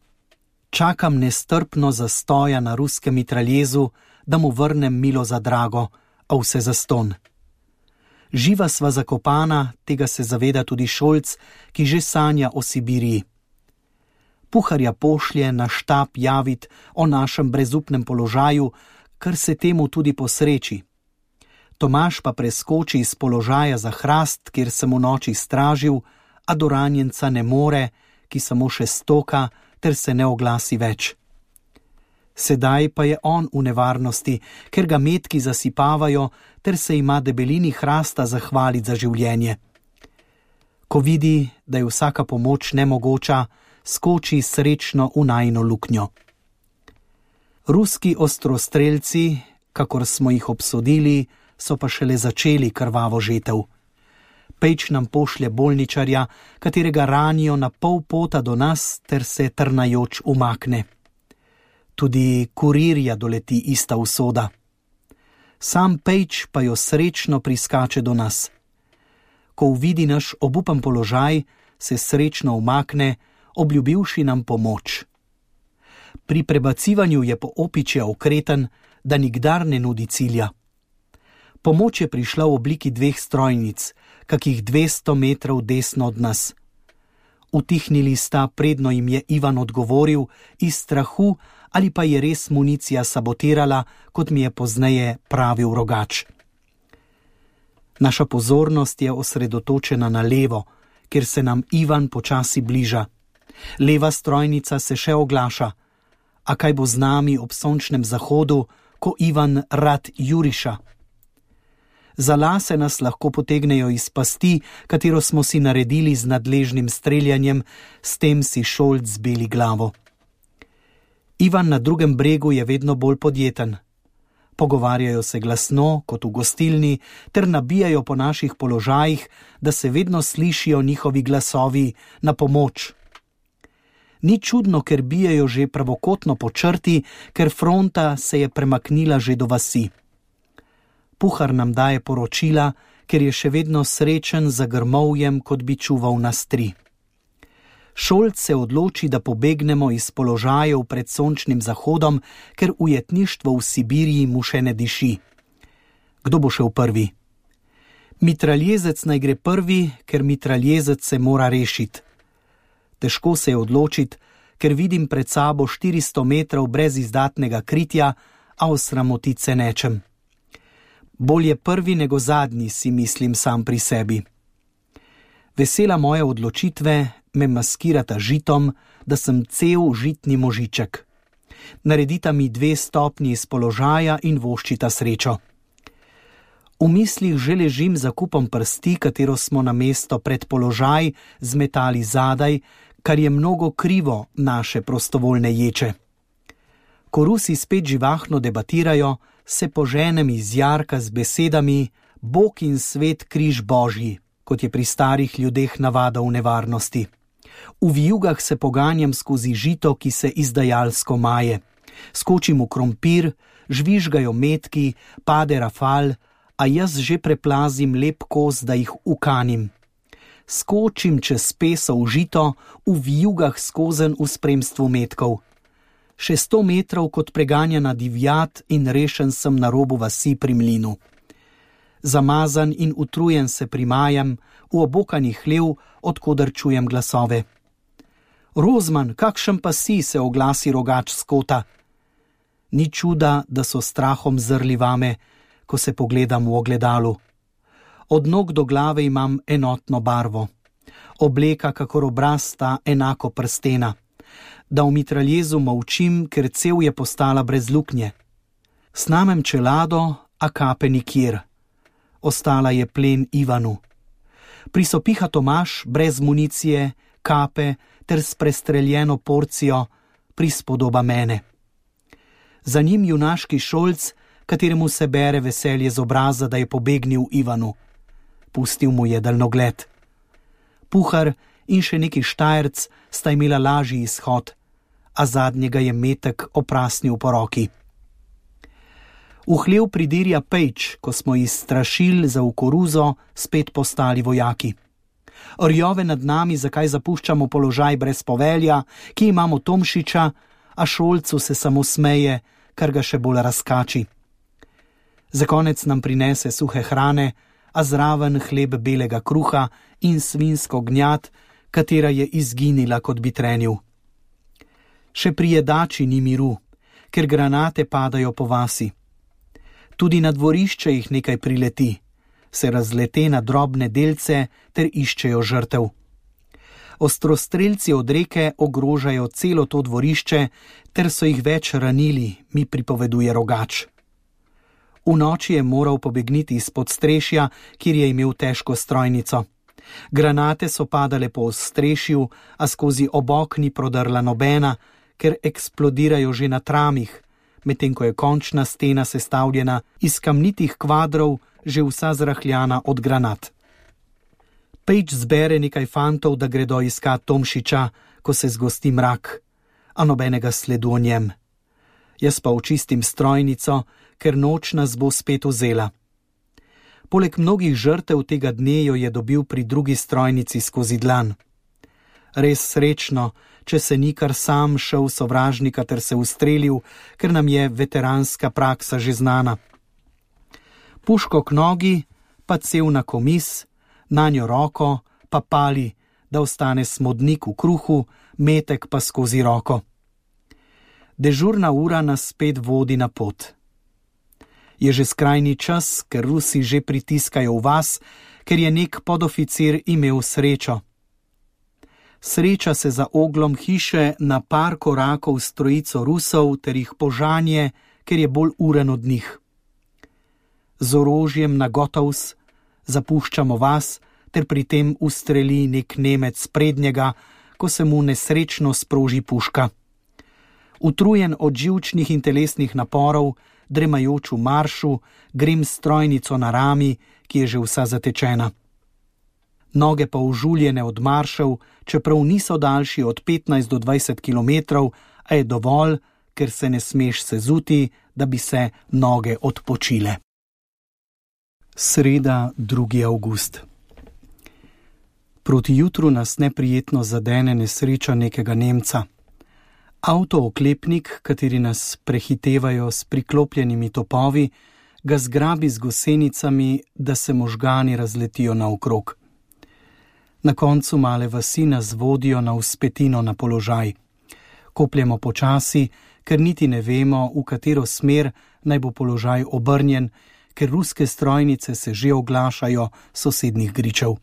[0.70, 3.90] Čakam nestrpno za stoja na ruskem mitraljezu,
[4.26, 5.88] da mu vrnem milo za drago,
[6.28, 7.14] a vse za ston.
[8.32, 11.36] Živa sva zakopana, tega se zaveda tudi šolc,
[11.72, 13.22] ki že sanja o Sibiriji.
[14.50, 18.72] Puharja pošlje na štab javiti o našem brezupnem položaju,
[19.18, 20.82] kar se temu tudi posreči.
[21.82, 25.98] Tomaš pa preskoči iz položaja za hrast, kjer sem v noči stražil,
[26.46, 27.88] a do ranjenca ne more,
[28.30, 29.48] ki samo še stoka
[29.82, 31.16] ter se ne oglasi več.
[32.38, 34.36] Sedaj pa je on v nevarnosti,
[34.70, 36.28] ker ga metki zasipavajo,
[36.62, 39.58] ter se ima debelini hrasta zahvaliti za življenje.
[40.86, 43.42] Ko vidi, da je vsaka pomoč nemogoča,
[43.82, 46.08] skoči srečno v najno luknjo.
[47.66, 49.40] Ruski ostrostrelci,
[49.72, 53.62] kakor smo jih obsodili, so pa šele začeli krvavo žetev.
[54.58, 56.26] Peč nam pošlje bolničarja,
[56.58, 60.84] katerega ranijo na pol pota do nas, ter se trnajoč umakne.
[61.94, 64.48] Tudi kurirja doleti ista usoda.
[65.58, 68.50] Sam Peč pa jo srečno priskače do nas.
[69.54, 71.42] Ko vidi naš obupan položaj,
[71.78, 73.16] se srečno umakne,
[73.56, 75.04] obljubivši nam pomoč.
[76.26, 78.68] Pri prebacivanju je po opiče okreten,
[79.04, 80.48] da nikdar ne nudi cilja.
[81.62, 83.94] Pomoč je prišla v obliki dveh strojnic,
[84.26, 86.54] kakih 200 metrov desno od nas.
[87.52, 90.26] Utihnili sta, predno jim je Ivan odgovoril,
[90.58, 91.36] iz strahu
[91.72, 96.24] ali pa je res municija sabotirala, kot mi je pozneje pravil rogač.
[98.00, 100.64] Naša pozornost je osredotočena na levo,
[101.08, 103.06] ker se nam Ivan počasi bliža.
[103.78, 105.70] Leva strojnica se še oglaša.
[106.44, 108.66] A kaj bo z nami ob sončnem zahodu,
[108.98, 110.76] ko Ivan rad juriša?
[112.16, 117.62] Za lase nas lahko potegnejo iz pasti, katero smo si naredili z nadležnim streljanjem,
[118.02, 119.92] s tem si šolc zbili glavo.
[121.38, 123.76] Ivan na drugem bregu je vedno bolj podjeten.
[124.56, 126.98] Pogovarjajo se glasno, kot v gostilni,
[127.32, 129.28] ter nabijajo po naših položajih,
[129.60, 131.92] da se vedno slišijo njihovi glasovi
[132.22, 132.92] na pomoč.
[134.22, 137.02] Ni čudno, ker bijajo že pravokotno po črti,
[137.32, 139.88] ker fronta se je premaknila že do vasi
[141.22, 142.72] puhar nam daje poročila,
[143.06, 146.72] ker je še vedno srečen za grmovjem, kot bi čuval na stri.
[147.94, 152.18] Šolc se odloči, da pobegnemo iz položajev pred sončnim zahodom,
[152.58, 155.12] ker ujetništvo v Sibiriji mu še ne diši.
[156.26, 157.06] Kdo bo šel prvi?
[158.26, 162.02] Mitraljezec naj gre prvi, ker mitraljezec se mora rešiti.
[162.98, 164.18] Težko se je odločiti,
[164.58, 168.14] ker vidim pred sabo 400 metrov brez izdatnega kritja,
[168.58, 170.02] a osramotiti se nečem
[171.18, 174.22] bolje prvi nego zadnji, si mislim sam pri sebi.
[175.56, 178.72] Vesela moje odločitve me maskirata žitom,
[179.06, 181.04] da sem cel žitni možiček.
[181.84, 185.36] Naredita mi dve stopni iz položaja in voščita srečo.
[186.80, 192.58] V mislih že ležim za kupom prsti, katero smo na mesto pred položaj zmetali zadaj,
[193.02, 195.92] kar je mnogo krivo naše prostovoljne ječe.
[197.10, 199.16] Ko Rusi spet živahno debatirajo,
[199.46, 201.88] se poženem iz jarka z besedami:
[202.20, 207.06] Bog in svet križ božji, kot je pri starih ljudeh navada v nevarnosti.
[207.80, 211.60] V vijugah se poganjam skozi žito, ki se izdajalsko maje.
[212.12, 213.32] Skočim v krompir,
[213.68, 216.14] žvižgajo metki, pade rafal,
[216.56, 219.70] a jaz že preplazim lep kos, da jih ukanim.
[220.46, 222.54] Skočim čez peso v žito,
[222.86, 225.42] v vijugah skozen v spremstvu metkov
[226.16, 230.96] še sto metrov kot preganjena divjad in rešen sem na robu vasi pri mlinu.
[232.02, 234.36] Zamazan in utrujen se primajam
[234.72, 237.44] v obokani hlev, odkudar čujem glasove.
[238.54, 241.62] Rozman, kakšen pa si, se oglasi rogač skota.
[242.72, 245.16] Ni čuda, da so strahom zrli vame,
[245.66, 247.16] ko se pogledam v ogledalu.
[248.08, 250.48] Od nog do glave imam enotno barvo,
[251.20, 253.94] obleka, kakor obraz sta enako prstena.
[254.72, 258.14] Da v mitraljezu molčim, ker cel je postala brez luknje.
[258.92, 260.00] Snamem čelado,
[260.40, 261.38] a kape nikjer.
[262.22, 263.76] Ostala je plen Ivanu.
[264.72, 266.92] Prisopiha Tomaš brez municije,
[267.22, 267.74] kape
[268.06, 269.84] ter s prestreljeno porcijo,
[270.34, 271.40] prispodoba mene.
[272.64, 274.14] Za njim junaški šolc,
[274.46, 277.74] kateremu se bere veselje z obraza, da je pobegnil Ivanu.
[278.52, 279.84] Pustil mu je daljnogled.
[280.88, 281.32] Puhar
[281.66, 284.54] in še neki štajerc sta imela lažji izhod,
[285.14, 287.68] a zadnjega je metek oprasnil po roki.
[289.46, 294.74] V hlev pridirja Pejč, ko smo iz strašil za ukoruzo spet postali vojaki.
[295.58, 298.82] Orjove nad nami, zakaj zapuščamo položaj brez povelja,
[299.14, 300.30] ki imamo Tomšiča,
[300.74, 302.40] a šolcu se samo smeje,
[302.74, 304.04] kar ga še bolj razkači.
[305.32, 307.32] Za konec nam prinese suhe hrane,
[307.72, 309.68] a zraven hleb belega kruha
[310.00, 311.30] in svinsko gnjat,
[311.70, 313.80] katera je izginila, kot bi trenil.
[315.12, 316.56] Še pri jedači ni miru,
[317.10, 318.90] ker granate padajo po vasi.
[319.96, 321.92] Tudi na dvorišče jih nekaj prileti,
[322.52, 325.88] se razlete na drobne delce ter iščejo žrtev.
[326.98, 330.40] Ostrostrelci od reke ogrožajo celo to dvorišče,
[330.92, 333.86] ter so jih več ranili, mi pripoveduje rogač.
[335.06, 337.48] V noči je moral pobegniti izpod strešja,
[337.78, 339.44] kjer je imel težko strojnico.
[340.10, 344.76] Granate so padale po strešju, a skozi obok ni prodrla nobena,
[345.22, 347.10] ker eksplodirajo že na tramih,
[347.64, 353.52] medtem ko je končna stena sestavljena iz kamnitih kvadrov, že vsa zrahljana od granat.
[354.84, 357.88] Pejč zbere nekaj fantov, da gredo iskat Tomšiča,
[358.22, 359.38] ko se zgosti mrak,
[359.94, 361.30] a nobenega sledu o njem.
[362.18, 363.82] Jaz pa očistim strojnico,
[364.18, 365.90] ker noč nas bo spet vzela.
[367.08, 371.34] Poleg mnogih žrtev tega dne jo je dobil pri drugi strojnici skozi dlan.
[372.34, 373.30] Res srečno,
[373.64, 376.80] če se ni kar sam šel sovražnika ter se ustrelil,
[377.16, 379.56] ker nam je veteranska praksa že znana.
[381.04, 381.96] Puško k nogi,
[382.46, 383.66] pa cel na komis,
[384.10, 384.98] na njo roko,
[385.30, 385.92] pa pali,
[386.30, 388.04] da ostane smodnik v kruhu,
[388.38, 389.80] metek pa skozi roko.
[391.18, 393.54] Dežurna ura nas spet vodi na pot.
[394.78, 398.00] Je že skrajni čas, ker Rusi že pritiskajo v vas,
[398.44, 400.82] ker je nek podoficir imel srečo.
[402.24, 407.70] Sreča se za oglom hiše na par korakov s trojico Rusov ter jih požanje,
[408.04, 409.38] ker je bolj uren od njih.
[410.78, 412.34] Z orožjem na gotovs,
[412.86, 413.98] zapuščamo vas,
[414.30, 417.12] ter pri tem ustreli nek Nemec prednjega,
[417.56, 419.68] ko se mu nesrečno sproži puška.
[420.80, 423.34] Utrujen od živčnih in telesnih naporov,
[423.68, 424.98] dremajoč v maršu,
[425.32, 426.96] grem strojnico na rami,
[427.26, 428.50] ki je že vsa zatečena.
[429.72, 434.76] Noge pa užuljene od maršev, čeprav niso daljši od 15 do 20 km,
[435.22, 435.98] a je dovolj,
[436.34, 440.16] ker se ne smeš sezuti, da bi se noge odpočile.
[441.76, 443.04] Sreda 2.
[443.04, 443.60] august.
[445.42, 449.02] Proti jutru nas neprijetno zadene nesreča nekega Nemca.
[450.00, 454.50] Avtooklepnik, kateri nas prehitevajo s priklopljenimi topovi,
[455.02, 459.21] ga zgrabi z gosenicami, da se možgani razletijo naokrog.
[460.42, 463.92] Na koncu male vasi nas vodijo na uspetino na položaj.
[464.72, 465.88] Kopljemo počasi,
[466.24, 468.30] ker niti ne vemo, v katero smer
[468.62, 470.10] naj bo položaj obrnjen,
[470.54, 474.14] ker ruske strojnice se že oglašajo sosednjih gričev.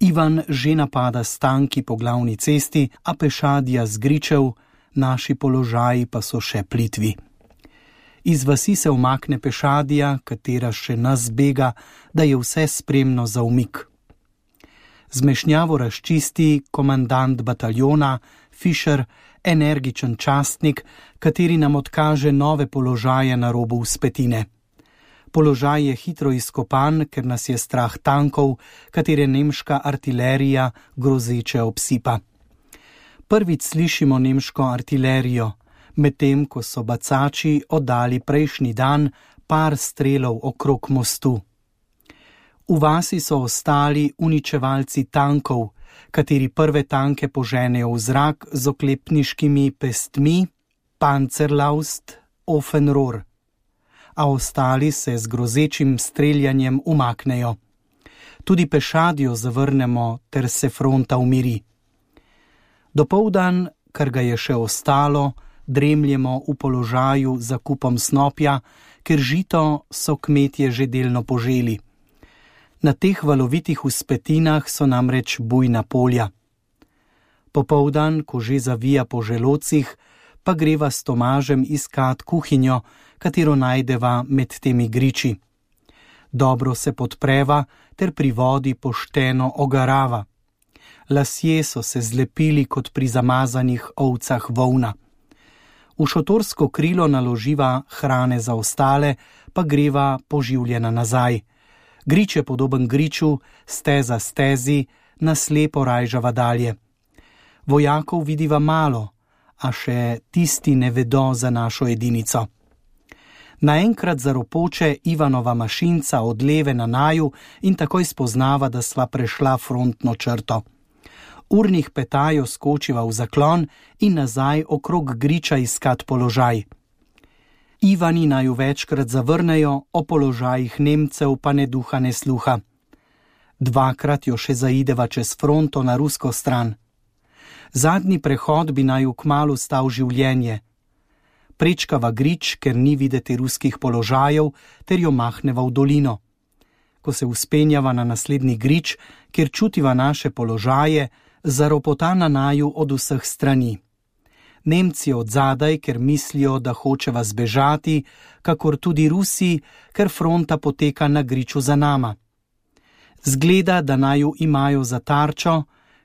[0.00, 4.52] Ivan že napada stanki po glavni cesti, a pešadja z gričev,
[4.94, 7.14] naši položaji pa so še plitvi.
[8.24, 11.72] Iz vasi se umakne pešadja, katera še nas bega,
[12.12, 13.93] da je vse spremno za umik.
[15.10, 18.18] Zmešnjavo razčisti komandant bataljona,
[18.50, 19.04] Fischer,
[19.44, 20.84] energičen častnik,
[21.18, 24.44] kateri nam odkaže nove položaje na robu uspetine.
[25.32, 28.56] Položaj je hitro izkopan, ker nas je strah tankov,
[28.90, 32.18] katere nemška artilerija grozeče obsipa.
[33.28, 35.52] Prvič slišimo nemško artilerijo,
[35.96, 39.10] medtem ko so bacači oddali prejšnji dan
[39.46, 41.40] par strelov okrog mostu.
[42.68, 45.76] V vasi so ostali uničevalci tankov,
[46.10, 50.48] kateri prve tanke poženejo v zrak z oklepniškimi pestmi,
[50.98, 53.20] Panzerlaust, Offenrohr,
[54.16, 57.56] a ostali se z grozečim streljanjem umaknejo.
[58.44, 61.60] Tudi pešadjo zavrnemo, ter se fronta umiri.
[62.94, 65.32] Dopoldan, kar ga je še ostalo,
[65.66, 68.60] dremljemo v položaju za kupom snopja,
[69.04, 71.83] ker žito so kmetje že delno poželi.
[72.84, 76.26] Na teh valovitih uspetinah so namreč bujna polja.
[77.52, 79.88] Popoldan, ko že zavija po želocih,
[80.44, 82.82] pa greva s Tomažem iskat kuhinjo,
[83.18, 85.32] katero najdeva med temi griči.
[86.32, 87.64] Dobro se podpreva
[87.96, 90.24] ter pri vodi pošteno ogarava.
[91.08, 94.92] Lasje so se zlepili kot pri zamazanih ovcah volna.
[95.98, 99.14] V šotorsko krilo naloživa hrane za ostale,
[99.52, 101.53] pa greva poživljena nazaj.
[102.04, 104.86] Grič je podoben griču, steza stezi,
[105.20, 106.74] naslepo rajžava dalje.
[107.66, 109.08] Vojakov vidiva malo,
[109.56, 112.46] a še tisti ne vedo za našo edinico.
[113.60, 120.14] Naenkrat zaropoče Ivanova mašinca od leve na naju in takoj spoznava, da sva prešla frontno
[120.14, 120.62] črto.
[121.50, 123.66] Urnih petajo skočiva v zaklon
[124.00, 126.64] in nazaj okrog griča iskat položaj.
[127.86, 132.58] Ivani naju večkrat zavrnejo, o položajih Nemcev pa ne duha ne sluha.
[133.60, 136.74] Dvakrat jo še zaideva čez fronto na rusko stran.
[137.72, 140.62] Zadnji prehod bi naj v kmalu stal življenje.
[141.60, 144.54] Prečkava grič, ker ni videti ruskih položajev,
[144.88, 146.18] ter jo mahneva v dolino.
[147.04, 148.96] Ko se uspenjava na naslednji grič,
[149.30, 151.10] kjer čutiva naše položaje,
[151.44, 153.76] zaropota na naju od vseh strani.
[154.64, 158.04] Nemci od zadaj, ker mislijo, da hočeva zbežati,
[158.42, 159.60] kakor tudi Rusi,
[159.92, 162.14] ker fronta poteka na griču za nama.
[163.24, 165.62] Zgleda, da naju imajo za tarčo,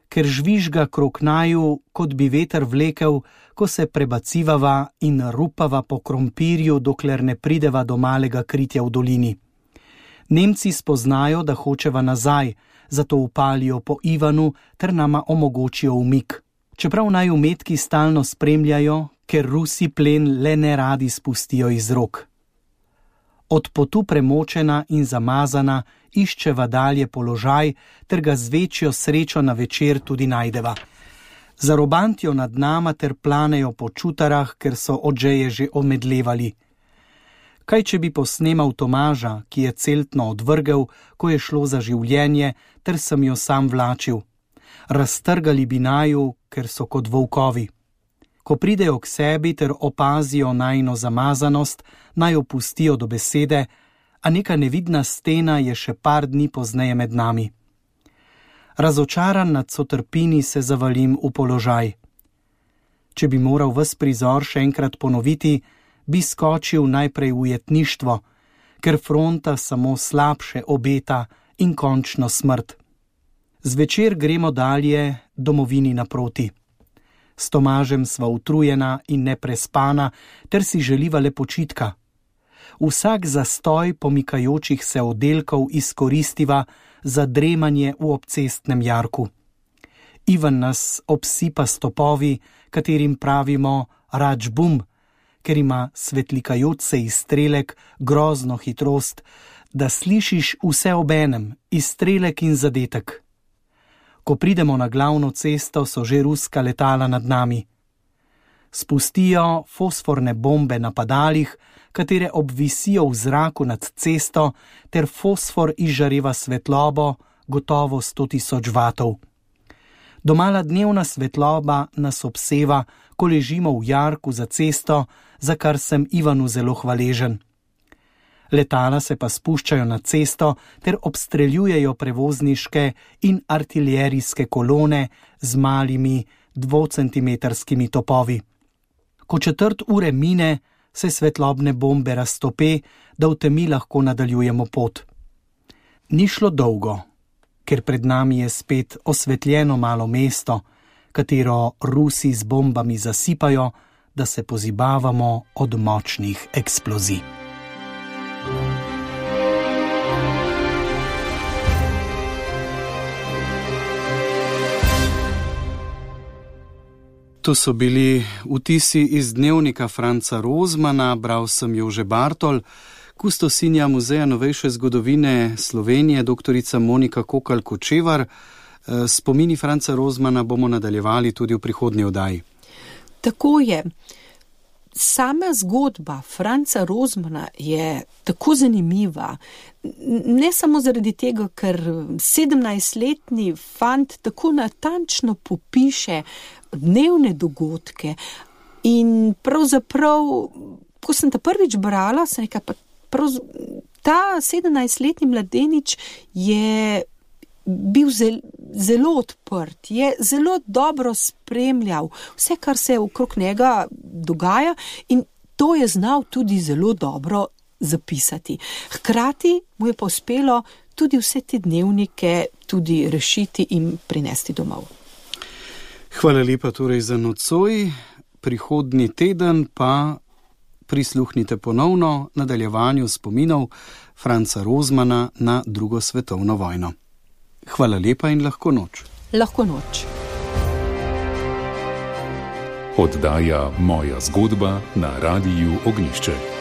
[0.09, 3.21] ker žvižga krok naju, kot bi veter vlekel,
[3.53, 9.35] ko se prebacivava in rupava po krompirju, dokler ne prideva do malega kritja v dolini.
[10.29, 12.53] Nemci spoznajo, da hočeva nazaj,
[12.89, 16.43] zato upalijo po Ivanu ter nama omogočijo umik.
[16.79, 22.21] Čeprav naj umetki stalno spremljajo, ker Rusi plen le ne radi spustijo iz rok.
[23.49, 27.73] Od potu premočena in zamazana, iščeva dalje položaj,
[28.07, 30.75] ter ga z večjo srečo na večer tudi najdeva.
[31.57, 36.53] Zarobantijo nad nama ter planejo po čutarah, ker so odžeje že omedlevali.
[37.65, 42.53] Kaj če bi posnemal Tomaža, ki je celtno odvrgel, ko je šlo za življenje,
[42.83, 44.23] ter sem jo sam vlačil?
[44.89, 47.69] Raztrgali bi naju, ker so kot volkovi.
[48.43, 51.83] Ko pridejo k sebi ter opazijo najno zamazanost,
[52.15, 53.65] naj opustijo do besede,
[54.21, 57.51] a neka nevidna stena je še par dni pozneje med nami.
[58.77, 61.93] Razočaran nad sotrpini se zavalim v položaj.
[63.13, 65.59] Če bi moral ves prizor še enkrat ponoviti,
[66.07, 68.19] bi skočil najprej v jetništvo,
[68.79, 71.25] ker fronta samo slabše obeta
[71.57, 72.77] in končno smrt.
[73.63, 76.49] Zvečer gremo dalje domovini naproti.
[77.37, 80.11] S Tomažem sva utrujena in neprespana,
[80.49, 81.93] ter si želiva le počitka
[82.79, 86.65] vsak zastoj pomikajočih se oddelkov izkoristiva
[87.03, 89.27] za dremanje v obcestnem jarku.
[90.27, 94.81] Ivan nas obsipa stopovi, katerim pravimo račbum,
[95.41, 99.23] ker ima svetlikajoč se izstrelek grozno hitrost,
[99.73, 103.23] da slišiš vse obenem, izstrelek in zadetek.
[104.23, 107.65] Ko pridemo na glavno cesto, so že ruska letala nad nami.
[108.71, 111.57] Spustijo fosforne bombe na padalih,
[111.91, 114.51] katere obvisijo v zraku nad cesto,
[114.89, 117.15] ter fosfor izžareva svetlobo,
[117.47, 119.17] gotovo 100 tisoč vatov.
[120.23, 122.83] Domala dnevna svetloba nas obseva,
[123.15, 125.05] ko ležimo v jarku za cesto,
[125.39, 127.39] za kar sem Ivanu zelo hvaležen.
[128.51, 132.91] Letala se pa spuščajo na cesto ter obstreljujejo prevozniške
[133.21, 135.07] in artiljerijske kolone
[135.41, 136.23] z malimi
[136.55, 138.41] dvocentimetrskimi topovi.
[139.27, 140.57] Ko četrt ure mine,
[140.93, 142.79] se svetlobne bombe raztope,
[143.17, 145.03] da v temi lahko nadaljujemo pot.
[146.09, 146.97] Ni šlo dolgo,
[147.65, 150.59] ker pred nami je spet osvetljeno malo mesto,
[151.11, 153.71] katero Rusi z bombami zasipajo,
[154.15, 157.48] da se pozibavamo od močnih eksplozij.
[167.49, 172.59] To so bili vtisi iz dnevnika Franca Rozmana, bral sem jo že Bartol,
[173.17, 176.79] kustosinja Muzeja novejše zgodovine Slovenije, dr.
[176.79, 178.21] Monika Kokal Kočevar.
[178.21, 178.27] Eh,
[179.07, 182.41] spomini Franca Rozmana bomo nadaljevali tudi v prihodnji oddaji.
[183.21, 183.83] Tako je.
[184.93, 189.37] Sama zgodba Franca Rozmana je tako zanimiva,
[190.25, 191.81] ne samo zaradi tega, ker
[192.19, 196.23] 17-letni fant tako natančno popiše
[196.71, 198.15] dnevne dogodke,
[198.83, 200.25] In pravzaprav,
[201.03, 202.75] ko sem ta prvič brala, sem rekla, pa
[203.11, 203.35] prav,
[204.05, 205.97] ta 17-letni mladenič
[206.33, 207.03] je
[207.65, 208.39] bil zel,
[208.73, 214.75] zelo odprt, je zelo dobro spremljal vse, kar se okrog njega dogaja,
[215.09, 217.47] in to je znal tudi zelo dobro
[217.79, 218.57] zapisati.
[218.91, 220.63] Hkrati mu je pa uspelo
[220.95, 224.98] tudi vse te dnevnike tudi rešiti in prinesti domov.
[226.17, 227.91] Hvala lepa torej za nocoj.
[228.41, 230.17] Prihodni teden pa
[230.87, 233.67] prisluhnite ponovno nadaljevanju spominov
[234.21, 236.93] Franca Rozmana na drugo svetovno vojno.
[237.67, 239.03] Hvala lepa in lahko noč.
[239.33, 240.05] Lahko noč.
[242.97, 246.58] Oddaja moja zgodba na radiju Ognišče.